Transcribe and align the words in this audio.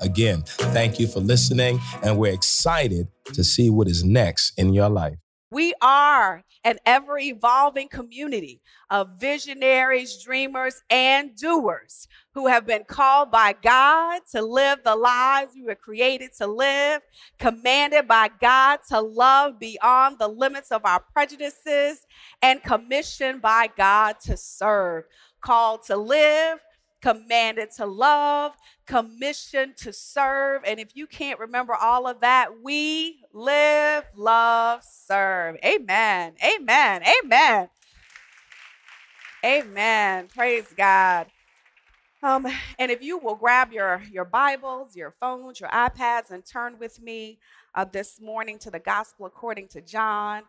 Again, 0.00 0.42
thank 0.46 0.98
you 0.98 1.06
for 1.06 1.20
listening, 1.20 1.78
and 2.02 2.18
we're 2.18 2.32
excited 2.32 3.08
to 3.34 3.44
see 3.44 3.68
what 3.68 3.86
is 3.86 4.02
next 4.02 4.58
in 4.58 4.72
your 4.72 4.88
life. 4.88 5.16
We 5.50 5.74
are 5.82 6.44
an 6.64 6.78
ever 6.86 7.18
evolving 7.18 7.88
community 7.88 8.60
of 8.88 9.18
visionaries, 9.18 10.22
dreamers, 10.22 10.82
and 10.88 11.34
doers 11.36 12.06
who 12.34 12.46
have 12.46 12.66
been 12.66 12.84
called 12.84 13.30
by 13.30 13.54
God 13.60 14.22
to 14.32 14.42
live 14.42 14.84
the 14.84 14.94
lives 14.94 15.52
we 15.54 15.62
were 15.62 15.74
created 15.74 16.30
to 16.38 16.46
live, 16.46 17.02
commanded 17.38 18.06
by 18.06 18.30
God 18.40 18.78
to 18.90 19.00
love 19.00 19.58
beyond 19.58 20.18
the 20.18 20.28
limits 20.28 20.70
of 20.70 20.82
our 20.84 21.04
prejudices, 21.12 22.06
and 22.40 22.62
commissioned 22.62 23.42
by 23.42 23.68
God 23.76 24.16
to 24.24 24.36
serve. 24.36 25.04
Called 25.42 25.82
to 25.84 25.96
live, 25.96 26.60
commanded 27.00 27.70
to 27.76 27.86
love, 27.86 28.52
commissioned 28.86 29.76
to 29.78 29.92
serve. 29.92 30.62
And 30.66 30.78
if 30.80 30.94
you 30.94 31.06
can't 31.06 31.38
remember 31.38 31.74
all 31.74 32.06
of 32.06 32.20
that, 32.20 32.60
we 32.62 33.22
live, 33.32 34.04
love, 34.14 34.82
serve. 34.84 35.56
Amen. 35.64 36.34
Amen. 36.44 37.02
Amen. 37.24 37.68
Amen. 39.44 40.28
Praise 40.28 40.66
God. 40.76 41.26
Um, 42.22 42.46
and 42.78 42.90
if 42.90 43.02
you 43.02 43.16
will 43.16 43.34
grab 43.34 43.72
your, 43.72 44.02
your 44.12 44.26
Bibles, 44.26 44.94
your 44.94 45.14
phones, 45.18 45.58
your 45.58 45.70
iPads, 45.70 46.30
and 46.30 46.44
turn 46.44 46.78
with 46.78 47.00
me 47.00 47.38
uh, 47.74 47.84
this 47.84 48.20
morning 48.20 48.58
to 48.58 48.70
the 48.70 48.78
Gospel 48.78 49.24
according 49.24 49.68
to 49.68 49.80
John. 49.80 50.42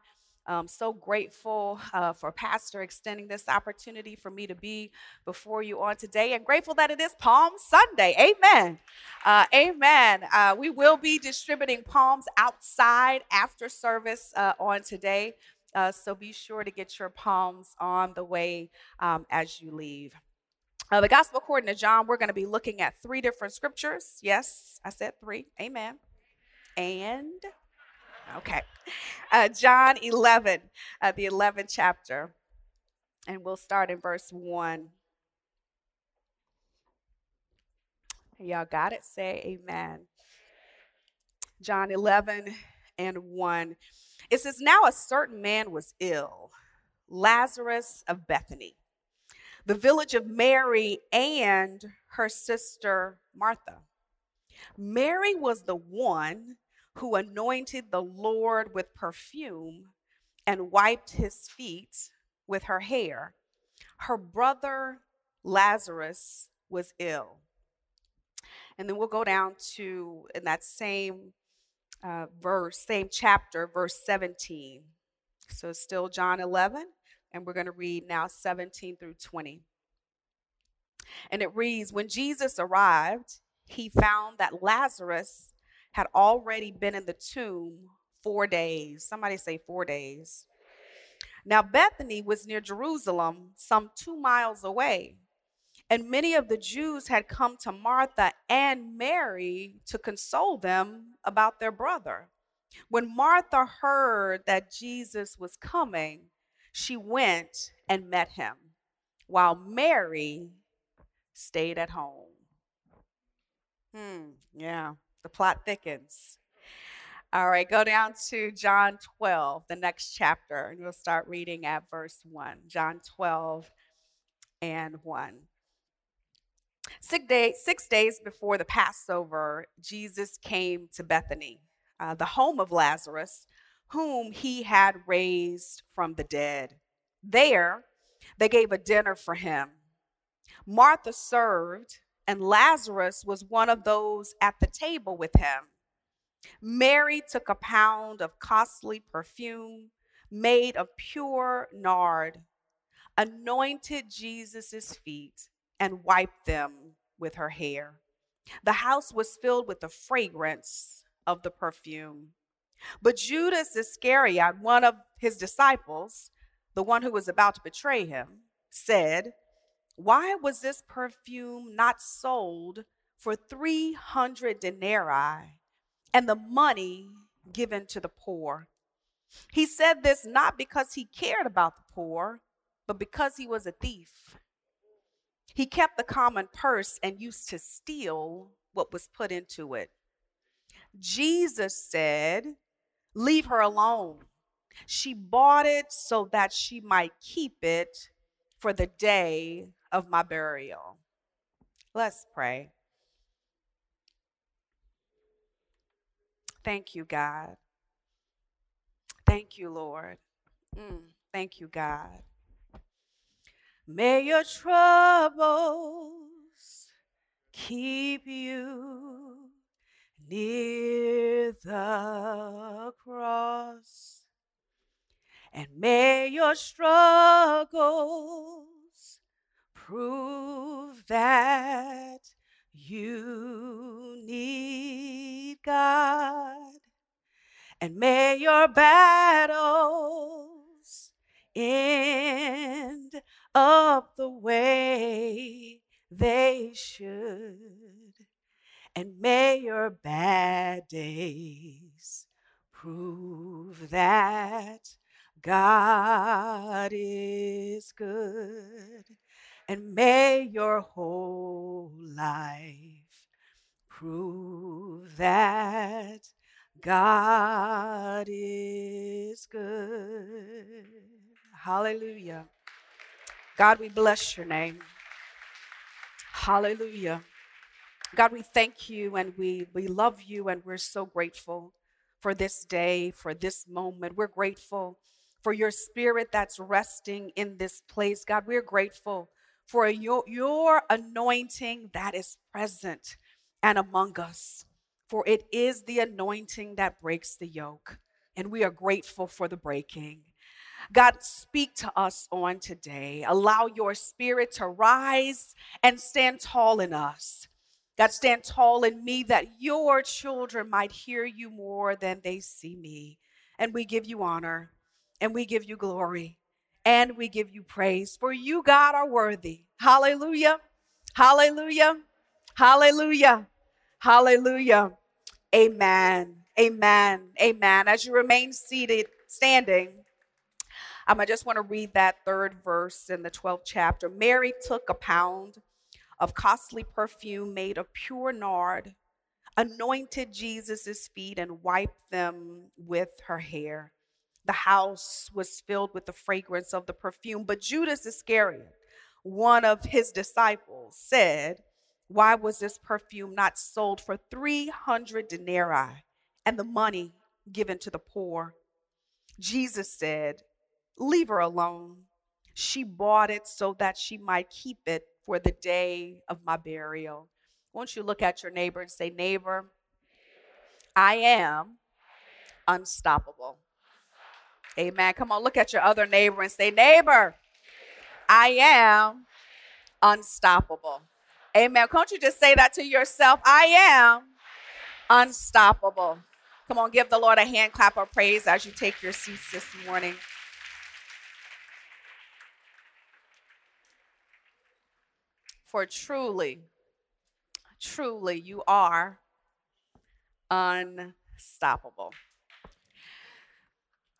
I'm 0.47 0.67
so 0.67 0.91
grateful 0.91 1.79
uh, 1.93 2.13
for 2.13 2.31
Pastor 2.31 2.81
extending 2.81 3.27
this 3.27 3.47
opportunity 3.47 4.15
for 4.15 4.31
me 4.31 4.47
to 4.47 4.55
be 4.55 4.91
before 5.25 5.61
you 5.61 5.81
on 5.81 5.95
today, 5.95 6.33
and 6.33 6.43
grateful 6.43 6.73
that 6.75 6.91
it 6.91 6.99
is 6.99 7.15
Palm 7.19 7.53
Sunday. 7.57 8.15
Amen. 8.19 8.79
Uh, 9.25 9.45
amen. 9.53 10.23
Uh, 10.33 10.55
we 10.57 10.69
will 10.69 10.97
be 10.97 11.19
distributing 11.19 11.83
palms 11.83 12.25
outside 12.37 13.21
after 13.31 13.69
service 13.69 14.33
uh, 14.35 14.53
on 14.59 14.81
today, 14.81 15.33
uh, 15.75 15.91
so 15.91 16.15
be 16.15 16.33
sure 16.33 16.63
to 16.63 16.71
get 16.71 16.99
your 16.99 17.09
palms 17.09 17.75
on 17.79 18.13
the 18.15 18.23
way 18.23 18.69
um, 18.99 19.25
as 19.29 19.61
you 19.61 19.71
leave. 19.71 20.13
Uh, 20.91 20.99
the 20.99 21.07
Gospel 21.07 21.37
according 21.37 21.67
to 21.67 21.75
John, 21.75 22.05
we're 22.05 22.17
going 22.17 22.27
to 22.27 22.33
be 22.33 22.45
looking 22.45 22.81
at 22.81 23.01
three 23.01 23.21
different 23.21 23.53
scriptures. 23.53 24.17
Yes, 24.21 24.81
I 24.83 24.89
said 24.89 25.13
three. 25.21 25.45
Amen. 25.61 25.99
And 26.75 27.41
Okay. 28.37 28.61
Uh, 29.31 29.49
John 29.49 29.97
11, 30.01 30.61
uh, 31.01 31.11
the 31.11 31.25
11th 31.25 31.69
chapter. 31.69 32.33
And 33.27 33.43
we'll 33.43 33.57
start 33.57 33.91
in 33.91 33.99
verse 33.99 34.29
1. 34.31 34.87
Y'all 38.39 38.65
got 38.65 38.93
it? 38.93 39.03
Say 39.03 39.59
amen. 39.63 39.99
John 41.61 41.91
11 41.91 42.53
and 42.97 43.17
1. 43.19 43.75
It 44.29 44.39
says, 44.39 44.57
Now 44.59 44.85
a 44.85 44.91
certain 44.91 45.41
man 45.41 45.71
was 45.71 45.93
ill, 45.99 46.51
Lazarus 47.07 48.03
of 48.07 48.25
Bethany, 48.25 48.75
the 49.65 49.75
village 49.75 50.15
of 50.15 50.25
Mary 50.25 50.99
and 51.11 51.83
her 52.13 52.29
sister 52.29 53.19
Martha. 53.35 53.81
Mary 54.77 55.35
was 55.35 55.63
the 55.63 55.75
one 55.75 56.55
who 56.95 57.15
anointed 57.15 57.85
the 57.91 58.01
Lord 58.01 58.73
with 58.73 58.93
perfume 58.93 59.93
and 60.45 60.71
wiped 60.71 61.11
his 61.11 61.47
feet 61.47 62.09
with 62.47 62.63
her 62.63 62.81
hair. 62.81 63.35
Her 63.97 64.17
brother 64.17 64.99
Lazarus 65.43 66.49
was 66.69 66.93
ill. 66.99 67.37
And 68.77 68.89
then 68.89 68.97
we'll 68.97 69.07
go 69.07 69.23
down 69.23 69.55
to, 69.75 70.27
in 70.33 70.43
that 70.45 70.63
same 70.63 71.33
uh, 72.03 72.25
verse, 72.41 72.79
same 72.79 73.09
chapter, 73.11 73.69
verse 73.71 73.99
17. 74.05 74.81
So 75.49 75.73
still 75.73 76.09
John 76.09 76.39
11, 76.39 76.87
and 77.31 77.45
we're 77.45 77.53
going 77.53 77.65
to 77.65 77.71
read 77.71 78.07
now 78.07 78.27
17 78.27 78.97
through 78.97 79.15
20. 79.21 79.61
And 81.29 81.41
it 81.41 81.55
reads 81.55 81.93
When 81.93 82.07
Jesus 82.07 82.57
arrived, 82.57 83.39
he 83.67 83.89
found 83.89 84.37
that 84.37 84.63
Lazarus 84.63 85.50
had 85.91 86.07
already 86.15 86.71
been 86.71 86.95
in 86.95 87.05
the 87.05 87.13
tomb 87.13 87.89
four 88.23 88.47
days. 88.47 89.05
Somebody 89.07 89.37
say 89.37 89.59
four 89.65 89.85
days. 89.85 90.45
Now, 91.45 91.61
Bethany 91.61 92.21
was 92.21 92.45
near 92.45 92.61
Jerusalem, 92.61 93.51
some 93.55 93.91
two 93.95 94.15
miles 94.15 94.63
away. 94.63 95.17
And 95.89 96.09
many 96.09 96.35
of 96.35 96.47
the 96.47 96.57
Jews 96.57 97.07
had 97.07 97.27
come 97.27 97.57
to 97.61 97.71
Martha 97.71 98.31
and 98.47 98.97
Mary 98.97 99.81
to 99.87 99.97
console 99.97 100.57
them 100.57 101.15
about 101.25 101.59
their 101.59 101.71
brother. 101.71 102.29
When 102.87 103.13
Martha 103.13 103.65
heard 103.81 104.43
that 104.45 104.71
Jesus 104.71 105.37
was 105.37 105.57
coming, 105.57 106.27
she 106.71 106.95
went 106.95 107.71
and 107.89 108.09
met 108.09 108.29
him, 108.31 108.55
while 109.27 109.55
Mary 109.55 110.51
stayed 111.33 111.77
at 111.77 111.89
home. 111.89 112.29
Hmm, 113.93 114.29
yeah 114.53 114.93
the 115.23 115.29
plot 115.29 115.61
thickens. 115.65 116.37
All 117.33 117.49
right, 117.49 117.69
go 117.69 117.83
down 117.83 118.13
to 118.29 118.51
John 118.51 118.97
12, 119.17 119.63
the 119.69 119.75
next 119.77 120.13
chapter, 120.13 120.67
and 120.67 120.81
we'll 120.81 120.91
start 120.91 121.27
reading 121.27 121.65
at 121.65 121.83
verse 121.89 122.19
1. 122.29 122.57
John 122.67 122.99
12 123.15 123.71
and 124.61 124.97
1. 125.01 125.33
Six, 126.99 127.25
day, 127.25 127.53
six 127.57 127.87
days 127.87 128.19
before 128.21 128.57
the 128.57 128.65
Passover, 128.65 129.67
Jesus 129.81 130.37
came 130.37 130.89
to 130.93 131.03
Bethany, 131.03 131.61
uh, 132.01 132.15
the 132.15 132.25
home 132.25 132.59
of 132.59 132.71
Lazarus, 132.71 133.47
whom 133.87 134.33
he 134.33 134.63
had 134.63 134.97
raised 135.07 135.83
from 135.95 136.15
the 136.15 136.23
dead. 136.25 136.75
There, 137.23 137.85
they 138.37 138.49
gave 138.49 138.71
a 138.73 138.77
dinner 138.77 139.15
for 139.15 139.35
him. 139.35 139.69
Martha 140.65 141.13
served 141.13 141.99
and 142.31 142.41
Lazarus 142.41 143.25
was 143.25 143.43
one 143.43 143.67
of 143.67 143.83
those 143.83 144.35
at 144.39 144.55
the 144.61 144.67
table 144.67 145.17
with 145.17 145.31
him. 145.35 145.67
Mary 146.61 147.21
took 147.29 147.49
a 147.49 147.55
pound 147.55 148.21
of 148.21 148.39
costly 148.39 149.01
perfume 149.11 149.89
made 150.31 150.77
of 150.77 150.95
pure 150.95 151.67
nard, 151.73 152.39
anointed 153.17 154.05
Jesus' 154.09 154.93
feet, 155.03 155.49
and 155.77 156.05
wiped 156.05 156.45
them 156.45 156.95
with 157.19 157.35
her 157.35 157.49
hair. 157.49 157.95
The 158.63 158.71
house 158.71 159.13
was 159.13 159.37
filled 159.41 159.67
with 159.67 159.81
the 159.81 159.89
fragrance 159.89 161.03
of 161.27 161.43
the 161.43 161.51
perfume. 161.51 162.29
But 163.01 163.17
Judas 163.17 163.75
Iscariot, 163.75 164.61
one 164.61 164.85
of 164.85 164.95
his 165.17 165.35
disciples, 165.35 166.31
the 166.75 166.83
one 166.83 167.01
who 167.01 167.11
was 167.11 167.27
about 167.27 167.55
to 167.55 167.61
betray 167.61 168.05
him, 168.05 168.45
said, 168.69 169.33
why 169.95 170.35
was 170.35 170.61
this 170.61 170.83
perfume 170.87 171.75
not 171.75 172.01
sold 172.01 172.85
for 173.17 173.35
300 173.35 174.59
denarii 174.59 175.59
and 176.13 176.27
the 176.27 176.35
money 176.35 177.09
given 177.51 177.85
to 177.87 177.99
the 177.99 178.09
poor? 178.09 178.67
He 179.51 179.65
said 179.65 180.03
this 180.03 180.25
not 180.25 180.57
because 180.57 180.93
he 180.93 181.05
cared 181.05 181.45
about 181.45 181.77
the 181.77 181.93
poor, 181.93 182.41
but 182.87 182.99
because 182.99 183.37
he 183.37 183.47
was 183.47 183.65
a 183.65 183.71
thief. 183.71 184.37
He 185.53 185.65
kept 185.65 185.97
the 185.97 186.03
common 186.03 186.47
purse 186.53 186.99
and 187.03 187.19
used 187.19 187.49
to 187.49 187.59
steal 187.59 188.51
what 188.73 188.93
was 188.93 189.09
put 189.13 189.31
into 189.31 189.73
it. 189.73 189.89
Jesus 190.99 191.75
said, 191.75 192.55
Leave 193.13 193.47
her 193.47 193.59
alone. 193.59 194.19
She 194.85 195.13
bought 195.13 195.65
it 195.65 195.91
so 195.91 196.27
that 196.31 196.53
she 196.53 196.79
might 196.79 197.11
keep 197.21 197.57
it 197.61 198.09
for 198.57 198.71
the 198.71 198.87
day 198.87 199.67
of 199.91 200.09
my 200.09 200.23
burial. 200.23 200.97
Let's 201.93 202.25
pray. 202.33 202.71
Thank 206.63 206.95
you, 206.95 207.05
God. 207.05 207.57
Thank 209.25 209.57
you, 209.57 209.69
Lord. 209.69 210.17
Mm, 210.77 211.01
thank 211.33 211.59
you, 211.59 211.67
God. 211.67 212.21
May 213.87 214.21
your 214.21 214.43
troubles 214.43 215.31
keep 217.51 218.25
you 218.25 219.49
near 220.29 221.51
the 221.51 222.91
cross. 223.03 224.21
And 225.53 225.67
may 225.77 226.27
your 226.27 226.55
struggles 226.55 227.81
prove 229.91 231.03
that 231.07 232.19
you 232.73 234.21
need 234.25 235.57
God. 235.65 236.77
And 237.81 237.97
may 237.97 238.37
your 238.37 238.69
battles 238.69 239.51
end 241.53 243.21
up 243.53 244.15
the 244.15 244.29
way 244.29 245.81
they 246.09 246.71
should. 246.73 248.13
And 248.95 249.19
may 249.19 249.57
your 249.57 249.89
bad 249.89 250.87
days 250.87 252.27
prove 252.71 253.89
that 253.89 254.95
God 255.41 256.91
is 256.93 257.91
good. 257.91 259.17
And 259.71 259.95
may 259.95 260.41
your 260.51 260.81
whole 260.81 261.93
life 261.97 262.75
prove 263.87 265.15
that 265.15 266.27
God 266.81 268.27
is 268.29 269.47
good. 269.49 270.87
Hallelujah. 271.57 272.49
God, 273.57 273.79
we 273.79 273.87
bless 273.87 274.35
your 274.35 274.45
name. 274.45 274.79
Hallelujah. 276.33 277.23
God, 278.13 278.33
we 278.33 278.41
thank 278.41 278.89
you 278.89 279.15
and 279.15 279.33
we, 279.37 279.67
we 279.73 279.87
love 279.87 280.21
you 280.21 280.49
and 280.49 280.61
we're 280.65 280.75
so 280.75 281.05
grateful 281.05 281.71
for 282.19 282.33
this 282.33 282.65
day, 282.65 283.09
for 283.09 283.33
this 283.33 283.65
moment. 283.69 284.17
We're 284.17 284.27
grateful 284.27 284.99
for 285.41 285.53
your 285.53 285.71
spirit 285.71 286.27
that's 286.29 286.59
resting 286.59 287.29
in 287.37 287.55
this 287.55 287.81
place. 287.87 288.25
God, 288.25 288.43
we're 288.45 288.61
grateful 288.61 289.29
for 289.65 289.87
your, 289.87 290.23
your 290.27 290.83
anointing 290.89 291.89
that 291.93 292.15
is 292.15 292.37
present 292.51 293.17
and 293.63 293.77
among 293.77 294.19
us. 294.19 294.65
For 295.07 295.23
it 295.27 295.43
is 295.51 295.83
the 295.83 295.99
anointing 295.99 296.75
that 296.75 297.01
breaks 297.01 297.35
the 297.35 297.47
yoke, 297.47 297.99
and 298.35 298.49
we 298.49 298.63
are 298.63 298.71
grateful 298.71 299.27
for 299.27 299.47
the 299.47 299.57
breaking. 299.57 300.21
God, 300.91 301.15
speak 301.21 301.73
to 301.75 301.91
us 301.97 302.27
on 302.31 302.59
today. 302.59 303.25
Allow 303.27 303.67
your 303.75 303.93
spirit 303.93 304.51
to 304.53 304.67
rise 304.67 305.53
and 305.83 305.99
stand 305.99 306.39
tall 306.39 306.79
in 306.79 306.93
us. 306.93 307.47
God, 307.97 308.11
stand 308.11 308.43
tall 308.43 308.83
in 308.83 309.03
me 309.03 309.23
that 309.23 309.45
your 309.59 310.01
children 310.01 310.69
might 310.69 310.91
hear 310.91 311.23
you 311.23 311.49
more 311.49 311.95
than 311.95 312.21
they 312.23 312.39
see 312.39 312.75
me. 312.75 313.19
And 313.59 313.73
we 313.73 313.85
give 313.85 314.05
you 314.05 314.23
honor 314.23 314.71
and 315.19 315.33
we 315.33 315.45
give 315.45 315.63
you 315.65 315.77
glory 315.77 316.37
and 316.85 317.17
we 317.17 317.29
give 317.29 317.49
you 317.53 317.63
praise. 317.63 318.17
For 318.19 318.31
you, 318.31 318.63
God, 318.63 318.95
are 318.95 319.07
worthy. 319.07 319.61
Hallelujah. 319.79 320.57
Hallelujah. 321.13 321.97
Hallelujah. 322.55 323.47
Hallelujah. 323.99 324.91
Amen. 325.53 326.35
Amen. 326.59 327.29
Amen. 327.41 327.87
As 327.87 328.05
you 328.05 328.13
remain 328.13 328.53
seated, 328.53 329.07
standing, 329.27 329.89
um, 331.07 331.19
I 331.19 331.25
just 331.25 331.45
want 331.45 331.57
to 331.57 331.61
read 331.61 331.93
that 331.93 332.17
third 332.25 332.55
verse 332.63 333.09
in 333.09 333.23
the 333.23 333.31
12th 333.31 333.61
chapter. 333.65 334.09
Mary 334.09 334.53
took 334.65 334.89
a 334.89 334.93
pound 334.93 335.57
of 336.19 336.33
costly 336.33 336.83
perfume 336.83 337.53
made 337.53 337.77
of 337.77 337.91
pure 337.93 338.31
nard, 338.31 338.95
anointed 339.57 340.33
Jesus' 340.33 341.09
feet, 341.13 341.39
and 341.39 341.63
wiped 341.63 342.11
them 342.11 342.71
with 342.77 343.09
her 343.27 343.39
hair. 343.39 343.91
The 344.45 344.53
house 344.53 345.29
was 345.33 345.61
filled 345.65 345.93
with 345.93 346.05
the 346.05 346.13
fragrance 346.13 346.73
of 346.73 346.85
the 346.85 346.93
perfume. 346.93 347.43
But 347.43 347.61
Judas 347.61 348.05
Iscariot, 348.05 348.73
one 349.23 349.65
of 349.65 349.85
his 349.85 350.11
disciples, 350.11 350.97
said, 350.97 351.57
Why 352.07 352.35
was 352.35 352.59
this 352.59 352.77
perfume 352.77 353.35
not 353.35 353.59
sold 353.59 354.01
for 354.01 354.17
300 354.29 355.27
denarii 355.27 356.03
and 356.45 356.57
the 356.57 356.63
money 356.63 357.13
given 357.51 357.77
to 357.79 357.91
the 357.91 357.99
poor? 357.99 358.55
Jesus 359.39 359.91
said, 359.91 360.41
Leave 360.97 361.29
her 361.29 361.39
alone. 361.39 361.97
She 362.53 362.83
bought 362.83 363.29
it 363.31 363.47
so 363.47 363.75
that 363.79 363.97
she 363.97 364.17
might 364.17 364.49
keep 364.49 364.79
it 364.85 365.03
for 365.25 365.39
the 365.39 365.55
day 365.61 366.17
of 366.27 366.39
my 366.43 366.57
burial. 366.57 367.29
Won't 367.73 367.95
you 367.95 368.03
look 368.03 368.21
at 368.21 368.43
your 368.43 368.51
neighbor 368.51 368.81
and 368.81 368.91
say, 368.91 369.09
Neighbor, 369.09 369.71
I 370.95 371.15
am 371.15 371.77
unstoppable. 372.67 373.57
Amen. 374.77 375.13
Come 375.13 375.31
on, 375.31 375.43
look 375.43 375.57
at 375.57 375.73
your 375.73 375.81
other 375.81 376.05
neighbor 376.05 376.41
and 376.41 376.51
say, 376.51 376.71
Neighbor, 376.71 377.35
I 378.29 378.49
am 378.59 379.25
unstoppable. 380.01 381.01
Amen. 381.55 381.87
Can't 381.91 382.09
you 382.11 382.19
just 382.19 382.39
say 382.39 382.55
that 382.55 382.73
to 382.73 382.83
yourself? 382.83 383.41
I 383.45 383.65
am 383.65 384.21
unstoppable. 385.09 386.19
Come 386.67 386.77
on, 386.77 386.91
give 386.91 387.09
the 387.09 387.19
Lord 387.19 387.37
a 387.37 387.45
hand 387.45 387.73
clap 387.73 387.97
of 387.97 388.11
praise 388.13 388.47
as 388.47 388.65
you 388.65 388.71
take 388.71 389.01
your 389.03 389.11
seats 389.11 389.51
this 389.51 389.65
morning. 389.85 390.15
For 395.65 395.85
truly, 395.85 396.61
truly, 397.79 398.39
you 398.39 398.63
are 398.67 399.19
unstoppable. 400.49 402.13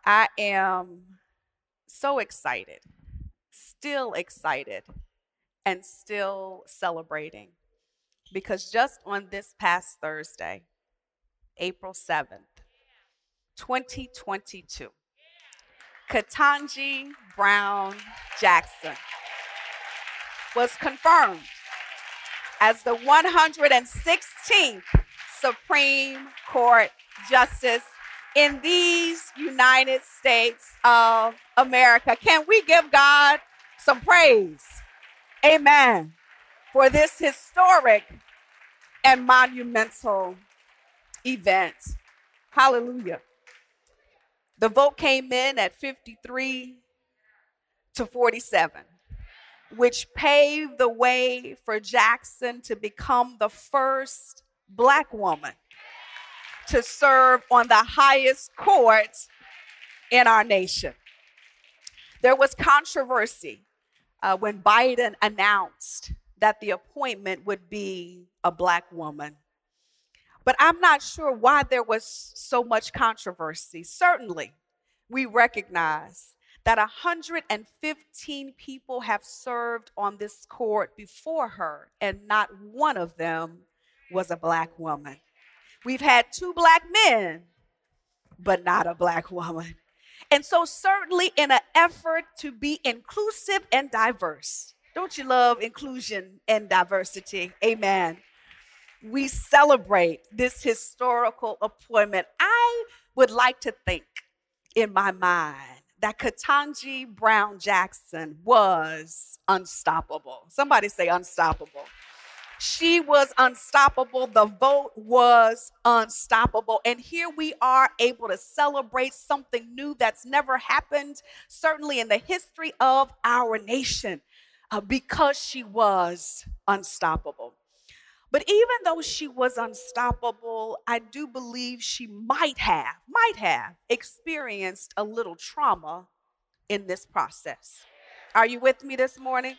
I 0.05 0.27
am 0.37 1.03
so 1.85 2.19
excited, 2.19 2.79
still 3.51 4.13
excited, 4.13 4.83
and 5.65 5.85
still 5.85 6.63
celebrating 6.65 7.49
because 8.33 8.71
just 8.71 8.99
on 9.05 9.27
this 9.29 9.53
past 9.59 9.99
Thursday, 10.01 10.63
April 11.57 11.93
7th, 11.93 12.63
2022, 13.57 14.89
Ketanji 16.09 17.09
Brown 17.35 17.95
Jackson 18.39 18.95
was 20.55 20.75
confirmed 20.77 21.41
as 22.59 22.83
the 22.83 22.95
116th 22.95 24.81
Supreme 25.39 26.27
Court 26.51 26.89
Justice 27.29 27.83
in 28.35 28.59
these 28.61 29.31
United 29.37 30.01
States 30.03 30.73
of 30.83 31.35
America. 31.57 32.15
Can 32.15 32.45
we 32.47 32.61
give 32.63 32.91
God 32.91 33.39
some 33.77 34.01
praise? 34.01 34.63
Amen. 35.45 36.13
For 36.71 36.89
this 36.89 37.17
historic 37.19 38.03
and 39.03 39.25
monumental 39.25 40.35
event. 41.25 41.75
Hallelujah. 42.51 43.19
The 44.59 44.69
vote 44.69 44.97
came 44.97 45.31
in 45.33 45.57
at 45.57 45.75
53 45.75 46.77
to 47.95 48.05
47 48.05 48.83
which 49.75 50.07
paved 50.13 50.77
the 50.77 50.89
way 50.89 51.55
for 51.63 51.79
Jackson 51.79 52.61
to 52.61 52.75
become 52.75 53.37
the 53.39 53.49
first 53.49 54.43
black 54.69 55.13
woman 55.13 55.53
to 56.71 56.81
serve 56.81 57.41
on 57.51 57.67
the 57.67 57.75
highest 57.75 58.55
court 58.55 59.27
in 60.09 60.25
our 60.25 60.43
nation. 60.43 60.93
There 62.21 62.35
was 62.35 62.55
controversy 62.55 63.65
uh, 64.23 64.37
when 64.37 64.61
Biden 64.61 65.15
announced 65.21 66.13
that 66.39 66.61
the 66.61 66.69
appointment 66.69 67.45
would 67.45 67.69
be 67.69 68.27
a 68.41 68.53
black 68.53 68.89
woman. 68.89 69.35
But 70.45 70.55
I'm 70.59 70.79
not 70.79 71.01
sure 71.01 71.33
why 71.33 71.63
there 71.63 71.83
was 71.83 72.05
so 72.05 72.63
much 72.63 72.93
controversy. 72.93 73.83
Certainly, 73.83 74.53
we 75.09 75.25
recognize 75.25 76.35
that 76.63 76.77
115 76.77 78.53
people 78.53 79.01
have 79.01 79.23
served 79.25 79.91
on 79.97 80.17
this 80.17 80.45
court 80.47 80.95
before 80.95 81.49
her, 81.49 81.91
and 81.99 82.27
not 82.27 82.49
one 82.61 82.95
of 82.95 83.17
them 83.17 83.63
was 84.09 84.31
a 84.31 84.37
black 84.37 84.79
woman. 84.79 85.17
We've 85.83 86.01
had 86.01 86.27
two 86.31 86.53
black 86.53 86.83
men, 87.07 87.43
but 88.37 88.63
not 88.63 88.87
a 88.87 88.93
black 88.93 89.31
woman. 89.31 89.75
And 90.29 90.45
so, 90.45 90.65
certainly, 90.65 91.31
in 91.35 91.51
an 91.51 91.59
effort 91.75 92.25
to 92.39 92.51
be 92.51 92.79
inclusive 92.83 93.67
and 93.71 93.89
diverse, 93.91 94.73
don't 94.93 95.17
you 95.17 95.23
love 95.23 95.61
inclusion 95.61 96.41
and 96.47 96.69
diversity? 96.69 97.53
Amen. 97.63 98.17
We 99.03 99.27
celebrate 99.27 100.21
this 100.31 100.61
historical 100.61 101.57
appointment. 101.61 102.27
I 102.39 102.83
would 103.15 103.31
like 103.31 103.59
to 103.61 103.73
think 103.85 104.03
in 104.75 104.93
my 104.93 105.11
mind 105.11 105.81
that 106.01 106.19
Ketanji 106.19 107.07
Brown 107.07 107.59
Jackson 107.59 108.37
was 108.43 109.39
unstoppable. 109.47 110.45
Somebody 110.49 110.89
say 110.89 111.07
unstoppable. 111.07 111.85
She 112.63 112.99
was 112.99 113.33
unstoppable. 113.39 114.27
The 114.27 114.45
vote 114.45 114.91
was 114.95 115.71
unstoppable. 115.83 116.79
And 116.85 117.01
here 117.01 117.27
we 117.27 117.55
are 117.59 117.89
able 117.99 118.27
to 118.27 118.37
celebrate 118.37 119.15
something 119.15 119.73
new 119.73 119.95
that's 119.97 120.27
never 120.27 120.59
happened, 120.59 121.23
certainly 121.47 121.99
in 121.99 122.07
the 122.07 122.19
history 122.19 122.71
of 122.79 123.11
our 123.23 123.57
nation, 123.57 124.21
uh, 124.69 124.79
because 124.79 125.39
she 125.39 125.63
was 125.63 126.45
unstoppable. 126.67 127.55
But 128.29 128.43
even 128.47 128.77
though 128.83 129.01
she 129.01 129.27
was 129.27 129.57
unstoppable, 129.57 130.77
I 130.85 130.99
do 130.99 131.25
believe 131.25 131.81
she 131.81 132.05
might 132.05 132.59
have, 132.59 132.97
might 133.09 133.37
have 133.37 133.73
experienced 133.89 134.93
a 134.95 135.03
little 135.03 135.35
trauma 135.35 136.09
in 136.69 136.85
this 136.85 137.07
process. 137.07 137.81
Are 138.35 138.45
you 138.45 138.59
with 138.59 138.83
me 138.83 138.95
this 138.95 139.19
morning? 139.19 139.55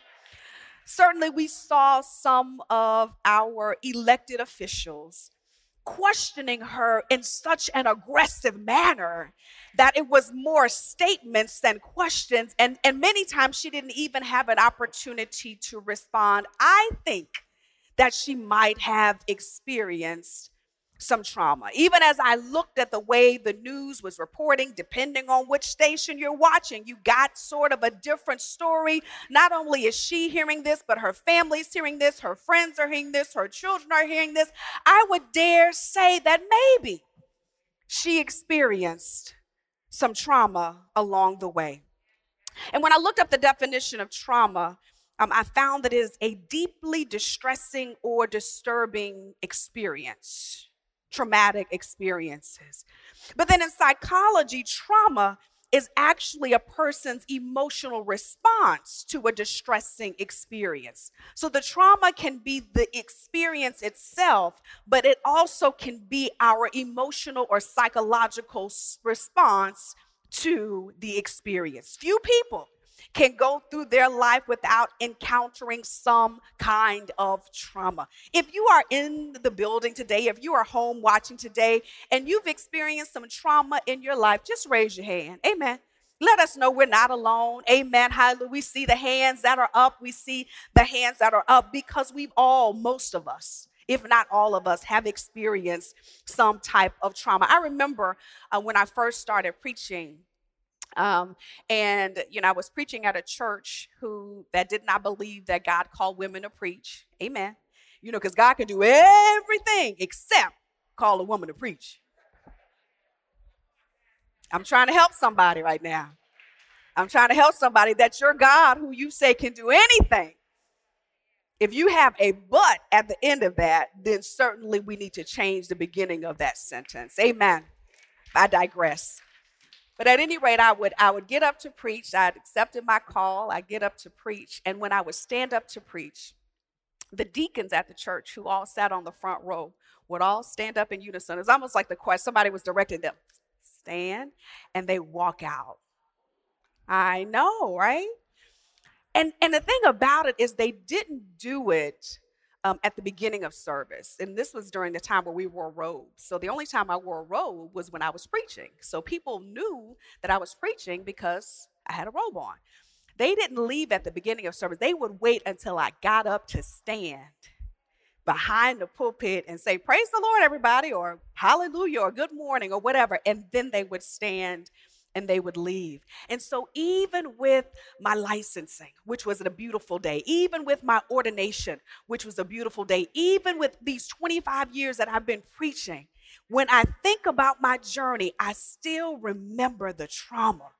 Certainly, 0.85 1.31
we 1.31 1.47
saw 1.47 2.01
some 2.01 2.61
of 2.69 3.13
our 3.25 3.77
elected 3.83 4.39
officials 4.39 5.31
questioning 5.85 6.61
her 6.61 7.03
in 7.09 7.23
such 7.23 7.69
an 7.73 7.85
aggressive 7.87 8.57
manner 8.57 9.33
that 9.77 9.95
it 9.97 10.07
was 10.07 10.31
more 10.33 10.69
statements 10.69 11.59
than 11.59 11.79
questions. 11.79 12.55
And, 12.57 12.77
and 12.83 12.99
many 12.99 13.25
times 13.25 13.57
she 13.57 13.69
didn't 13.69 13.95
even 13.95 14.23
have 14.23 14.49
an 14.49 14.59
opportunity 14.59 15.57
to 15.69 15.79
respond. 15.79 16.45
I 16.59 16.91
think 17.05 17.27
that 17.97 18.13
she 18.13 18.35
might 18.35 18.79
have 18.79 19.19
experienced 19.27 20.51
some 21.03 21.23
trauma. 21.23 21.69
Even 21.75 22.01
as 22.01 22.17
I 22.19 22.35
looked 22.35 22.79
at 22.79 22.91
the 22.91 22.99
way 22.99 23.37
the 23.37 23.53
news 23.53 24.01
was 24.01 24.19
reporting, 24.19 24.73
depending 24.75 25.29
on 25.29 25.45
which 25.45 25.65
station 25.65 26.17
you're 26.17 26.35
watching, 26.35 26.83
you 26.85 26.97
got 27.03 27.37
sort 27.37 27.71
of 27.71 27.83
a 27.83 27.91
different 27.91 28.41
story. 28.41 29.01
Not 29.29 29.51
only 29.51 29.83
is 29.83 29.95
she 29.95 30.29
hearing 30.29 30.63
this, 30.63 30.83
but 30.87 30.99
her 30.99 31.13
family's 31.13 31.71
hearing 31.71 31.99
this, 31.99 32.21
her 32.21 32.35
friends 32.35 32.79
are 32.79 32.87
hearing 32.87 33.11
this, 33.11 33.33
her 33.33 33.47
children 33.47 33.91
are 33.91 34.07
hearing 34.07 34.33
this. 34.33 34.51
I 34.85 35.05
would 35.09 35.31
dare 35.33 35.71
say 35.73 36.19
that 36.19 36.41
maybe 36.49 37.03
she 37.87 38.19
experienced 38.19 39.35
some 39.89 40.13
trauma 40.13 40.85
along 40.95 41.39
the 41.39 41.49
way. 41.49 41.83
And 42.71 42.81
when 42.81 42.93
I 42.93 42.97
looked 42.97 43.19
up 43.19 43.29
the 43.29 43.37
definition 43.37 43.99
of 43.99 44.09
trauma, 44.09 44.79
um, 45.19 45.31
I 45.31 45.43
found 45.43 45.83
that 45.83 45.93
it 45.93 45.97
is 45.97 46.17
a 46.21 46.35
deeply 46.35 47.05
distressing 47.05 47.95
or 48.01 48.25
disturbing 48.27 49.33
experience 49.41 50.69
traumatic 51.13 51.67
experiences. 51.71 52.83
But 53.37 53.47
then 53.47 53.61
in 53.61 53.69
psychology, 53.69 54.63
trauma 54.63 55.37
is 55.71 55.89
actually 55.97 56.53
a 56.53 56.59
person's 56.59 57.25
emotional 57.27 58.03
response 58.03 59.03
to 59.09 59.25
a 59.25 59.31
distressing 59.31 60.13
experience. 60.19 61.09
So 61.33 61.49
the 61.49 61.61
trauma 61.61 62.11
can 62.15 62.37
be 62.37 62.61
the 62.73 62.87
experience 62.97 63.81
itself, 63.81 64.61
but 64.87 65.03
it 65.03 65.17
also 65.25 65.71
can 65.71 66.01
be 66.07 66.29
our 66.39 66.69
emotional 66.73 67.47
or 67.49 67.59
psychological 67.59 68.71
response 69.03 69.95
to 70.29 70.91
the 70.99 71.17
experience. 71.17 71.97
Few 71.99 72.19
people 72.23 72.67
can 73.13 73.35
go 73.35 73.61
through 73.69 73.85
their 73.85 74.09
life 74.09 74.47
without 74.47 74.89
encountering 75.01 75.83
some 75.83 76.39
kind 76.57 77.11
of 77.17 77.41
trauma. 77.51 78.07
If 78.33 78.53
you 78.53 78.65
are 78.65 78.83
in 78.89 79.35
the 79.43 79.51
building 79.51 79.93
today, 79.93 80.27
if 80.27 80.43
you 80.43 80.53
are 80.53 80.63
home 80.63 81.01
watching 81.01 81.37
today, 81.37 81.81
and 82.11 82.27
you've 82.27 82.47
experienced 82.47 83.13
some 83.13 83.27
trauma 83.29 83.81
in 83.85 84.01
your 84.01 84.15
life, 84.15 84.41
just 84.45 84.67
raise 84.69 84.97
your 84.97 85.05
hand. 85.05 85.39
Amen. 85.45 85.79
Let 86.21 86.39
us 86.39 86.55
know 86.55 86.71
we're 86.71 86.85
not 86.85 87.11
alone. 87.11 87.63
Amen. 87.69 88.11
Hallelujah. 88.11 88.49
We 88.49 88.61
see 88.61 88.85
the 88.85 88.95
hands 88.95 89.41
that 89.41 89.59
are 89.59 89.69
up. 89.73 89.97
We 90.01 90.11
see 90.11 90.47
the 90.73 90.83
hands 90.83 91.17
that 91.19 91.33
are 91.33 91.43
up 91.47 91.73
because 91.73 92.13
we've 92.13 92.31
all, 92.37 92.73
most 92.73 93.13
of 93.13 93.27
us, 93.27 93.67
if 93.87 94.07
not 94.07 94.27
all 94.31 94.55
of 94.55 94.65
us, 94.65 94.83
have 94.83 95.05
experienced 95.05 95.95
some 96.25 96.59
type 96.59 96.93
of 97.01 97.13
trauma. 97.13 97.47
I 97.49 97.59
remember 97.63 98.15
uh, 98.51 98.61
when 98.61 98.77
I 98.77 98.85
first 98.85 99.19
started 99.19 99.59
preaching 99.59 100.19
um, 100.97 101.35
and 101.69 102.23
you 102.29 102.41
know, 102.41 102.49
I 102.49 102.51
was 102.51 102.69
preaching 102.69 103.05
at 103.05 103.15
a 103.15 103.21
church 103.21 103.89
who 103.99 104.45
that 104.53 104.69
did 104.69 104.85
not 104.85 105.03
believe 105.03 105.45
that 105.47 105.65
God 105.65 105.87
called 105.95 106.17
women 106.17 106.43
to 106.43 106.49
preach. 106.49 107.05
Amen. 107.21 107.55
You 108.01 108.11
know, 108.11 108.19
because 108.19 108.35
God 108.35 108.55
can 108.55 108.67
do 108.67 108.83
everything 108.83 109.95
except 109.99 110.55
call 110.95 111.19
a 111.19 111.23
woman 111.23 111.47
to 111.47 111.53
preach. 111.53 112.01
I'm 114.51 114.63
trying 114.63 114.87
to 114.87 114.93
help 114.93 115.13
somebody 115.13 115.61
right 115.61 115.81
now. 115.81 116.11
I'm 116.95 117.07
trying 117.07 117.29
to 117.29 117.35
help 117.35 117.55
somebody 117.55 117.93
that 117.95 118.21
your 118.21 118.35
God, 118.35 118.77
who 118.77 118.91
you 118.91 119.09
say 119.09 119.33
can 119.33 119.53
do 119.53 119.71
anything, 119.71 120.35
if 121.59 121.73
you 121.73 121.87
have 121.87 122.13
a 122.19 122.33
but 122.33 122.79
at 122.91 123.07
the 123.07 123.15
end 123.23 123.41
of 123.41 123.55
that, 123.55 123.87
then 124.03 124.21
certainly 124.21 124.79
we 124.79 124.95
need 124.95 125.13
to 125.13 125.23
change 125.23 125.67
the 125.67 125.75
beginning 125.75 126.25
of 126.25 126.37
that 126.37 126.57
sentence. 126.57 127.17
Amen. 127.19 127.63
I 128.35 128.47
digress. 128.47 129.21
But 129.97 130.07
at 130.07 130.19
any 130.19 130.37
rate, 130.37 130.59
I 130.59 130.71
would 130.71 130.93
I 130.97 131.11
would 131.11 131.27
get 131.27 131.43
up 131.43 131.59
to 131.59 131.69
preach. 131.69 132.13
I'd 132.15 132.35
accepted 132.35 132.83
my 132.85 132.99
call. 132.99 133.51
I 133.51 133.61
get 133.61 133.83
up 133.83 133.97
to 133.97 134.09
preach, 134.09 134.61
and 134.65 134.79
when 134.79 134.91
I 134.91 135.01
would 135.01 135.15
stand 135.15 135.53
up 135.53 135.67
to 135.69 135.81
preach, 135.81 136.33
the 137.11 137.25
deacons 137.25 137.73
at 137.73 137.87
the 137.87 137.93
church, 137.93 138.33
who 138.35 138.47
all 138.47 138.65
sat 138.65 138.91
on 138.91 139.03
the 139.03 139.11
front 139.11 139.43
row, 139.43 139.73
would 140.07 140.21
all 140.21 140.43
stand 140.43 140.77
up 140.77 140.91
in 140.91 141.01
unison. 141.01 141.37
It's 141.39 141.49
almost 141.49 141.75
like 141.75 141.89
the 141.89 141.95
question 141.95 142.23
somebody 142.23 142.49
was 142.49 142.63
directing 142.63 143.01
them, 143.01 143.15
stand, 143.61 144.31
and 144.73 144.87
they 144.87 144.99
walk 144.99 145.43
out. 145.43 145.77
I 146.87 147.23
know, 147.25 147.77
right? 147.77 148.07
And 149.13 149.33
and 149.41 149.53
the 149.53 149.59
thing 149.59 149.79
about 149.85 150.27
it 150.27 150.35
is 150.39 150.53
they 150.53 150.71
didn't 150.71 151.37
do 151.37 151.69
it 151.69 152.19
um, 152.63 152.79
at 152.83 152.95
the 152.95 153.01
beginning 153.01 153.43
of 153.43 153.53
service. 153.53 154.15
And 154.19 154.37
this 154.37 154.53
was 154.53 154.71
during 154.71 154.93
the 154.93 154.99
time 154.99 155.25
where 155.25 155.33
we 155.33 155.47
wore 155.47 155.69
robes. 155.69 156.23
So 156.23 156.37
the 156.37 156.49
only 156.49 156.65
time 156.65 156.89
I 156.89 156.97
wore 156.97 157.19
a 157.19 157.23
robe 157.23 157.71
was 157.73 157.91
when 157.91 158.01
I 158.01 158.09
was 158.09 158.25
preaching. 158.25 158.69
So 158.81 159.01
people 159.01 159.39
knew 159.39 159.95
that 160.21 160.31
I 160.31 160.37
was 160.37 160.55
preaching 160.55 161.03
because 161.03 161.67
I 161.87 161.93
had 161.93 162.07
a 162.07 162.11
robe 162.11 162.37
on. 162.37 162.55
They 163.17 163.35
didn't 163.35 163.57
leave 163.57 163.91
at 163.91 164.03
the 164.03 164.11
beginning 164.11 164.47
of 164.47 164.55
service, 164.55 164.79
they 164.79 164.93
would 164.93 165.19
wait 165.19 165.43
until 165.45 165.77
I 165.77 165.91
got 166.01 166.25
up 166.25 166.47
to 166.47 166.63
stand 166.63 167.19
behind 168.25 168.79
the 168.79 168.87
pulpit 168.87 169.45
and 169.47 169.59
say, 169.59 169.77
Praise 169.77 170.09
the 170.09 170.21
Lord, 170.21 170.41
everybody, 170.43 170.91
or 170.91 171.19
Hallelujah, 171.33 171.99
or 171.99 172.11
Good 172.11 172.33
morning, 172.33 172.71
or 172.71 172.79
whatever. 172.79 173.19
And 173.25 173.45
then 173.51 173.69
they 173.71 173.83
would 173.83 174.03
stand 174.03 174.71
and 175.15 175.27
they 175.27 175.39
would 175.39 175.57
leave. 175.57 176.05
And 176.29 176.41
so, 176.41 176.69
even 176.73 177.37
with 177.37 177.65
my 177.99 178.13
licensing, 178.13 178.91
which 179.05 179.25
was 179.25 179.41
a 179.41 179.49
beautiful 179.49 179.99
day, 179.99 180.23
even 180.25 180.65
with 180.65 180.83
my 180.83 181.01
ordination, 181.11 181.79
which 182.07 182.25
was 182.25 182.39
a 182.39 182.45
beautiful 182.45 182.85
day, 182.85 183.07
even 183.13 183.59
with 183.59 183.77
these 183.81 184.07
25 184.07 184.75
years 184.75 184.97
that 184.97 185.09
I've 185.09 185.25
been 185.25 185.43
preaching, 185.51 186.07
when 186.47 186.67
I 186.69 186.83
think 187.03 187.25
about 187.25 187.61
my 187.61 187.77
journey, 187.77 188.33
I 188.39 188.53
still 188.53 189.17
remember 189.17 189.93
the 189.93 190.07
trauma 190.07 190.71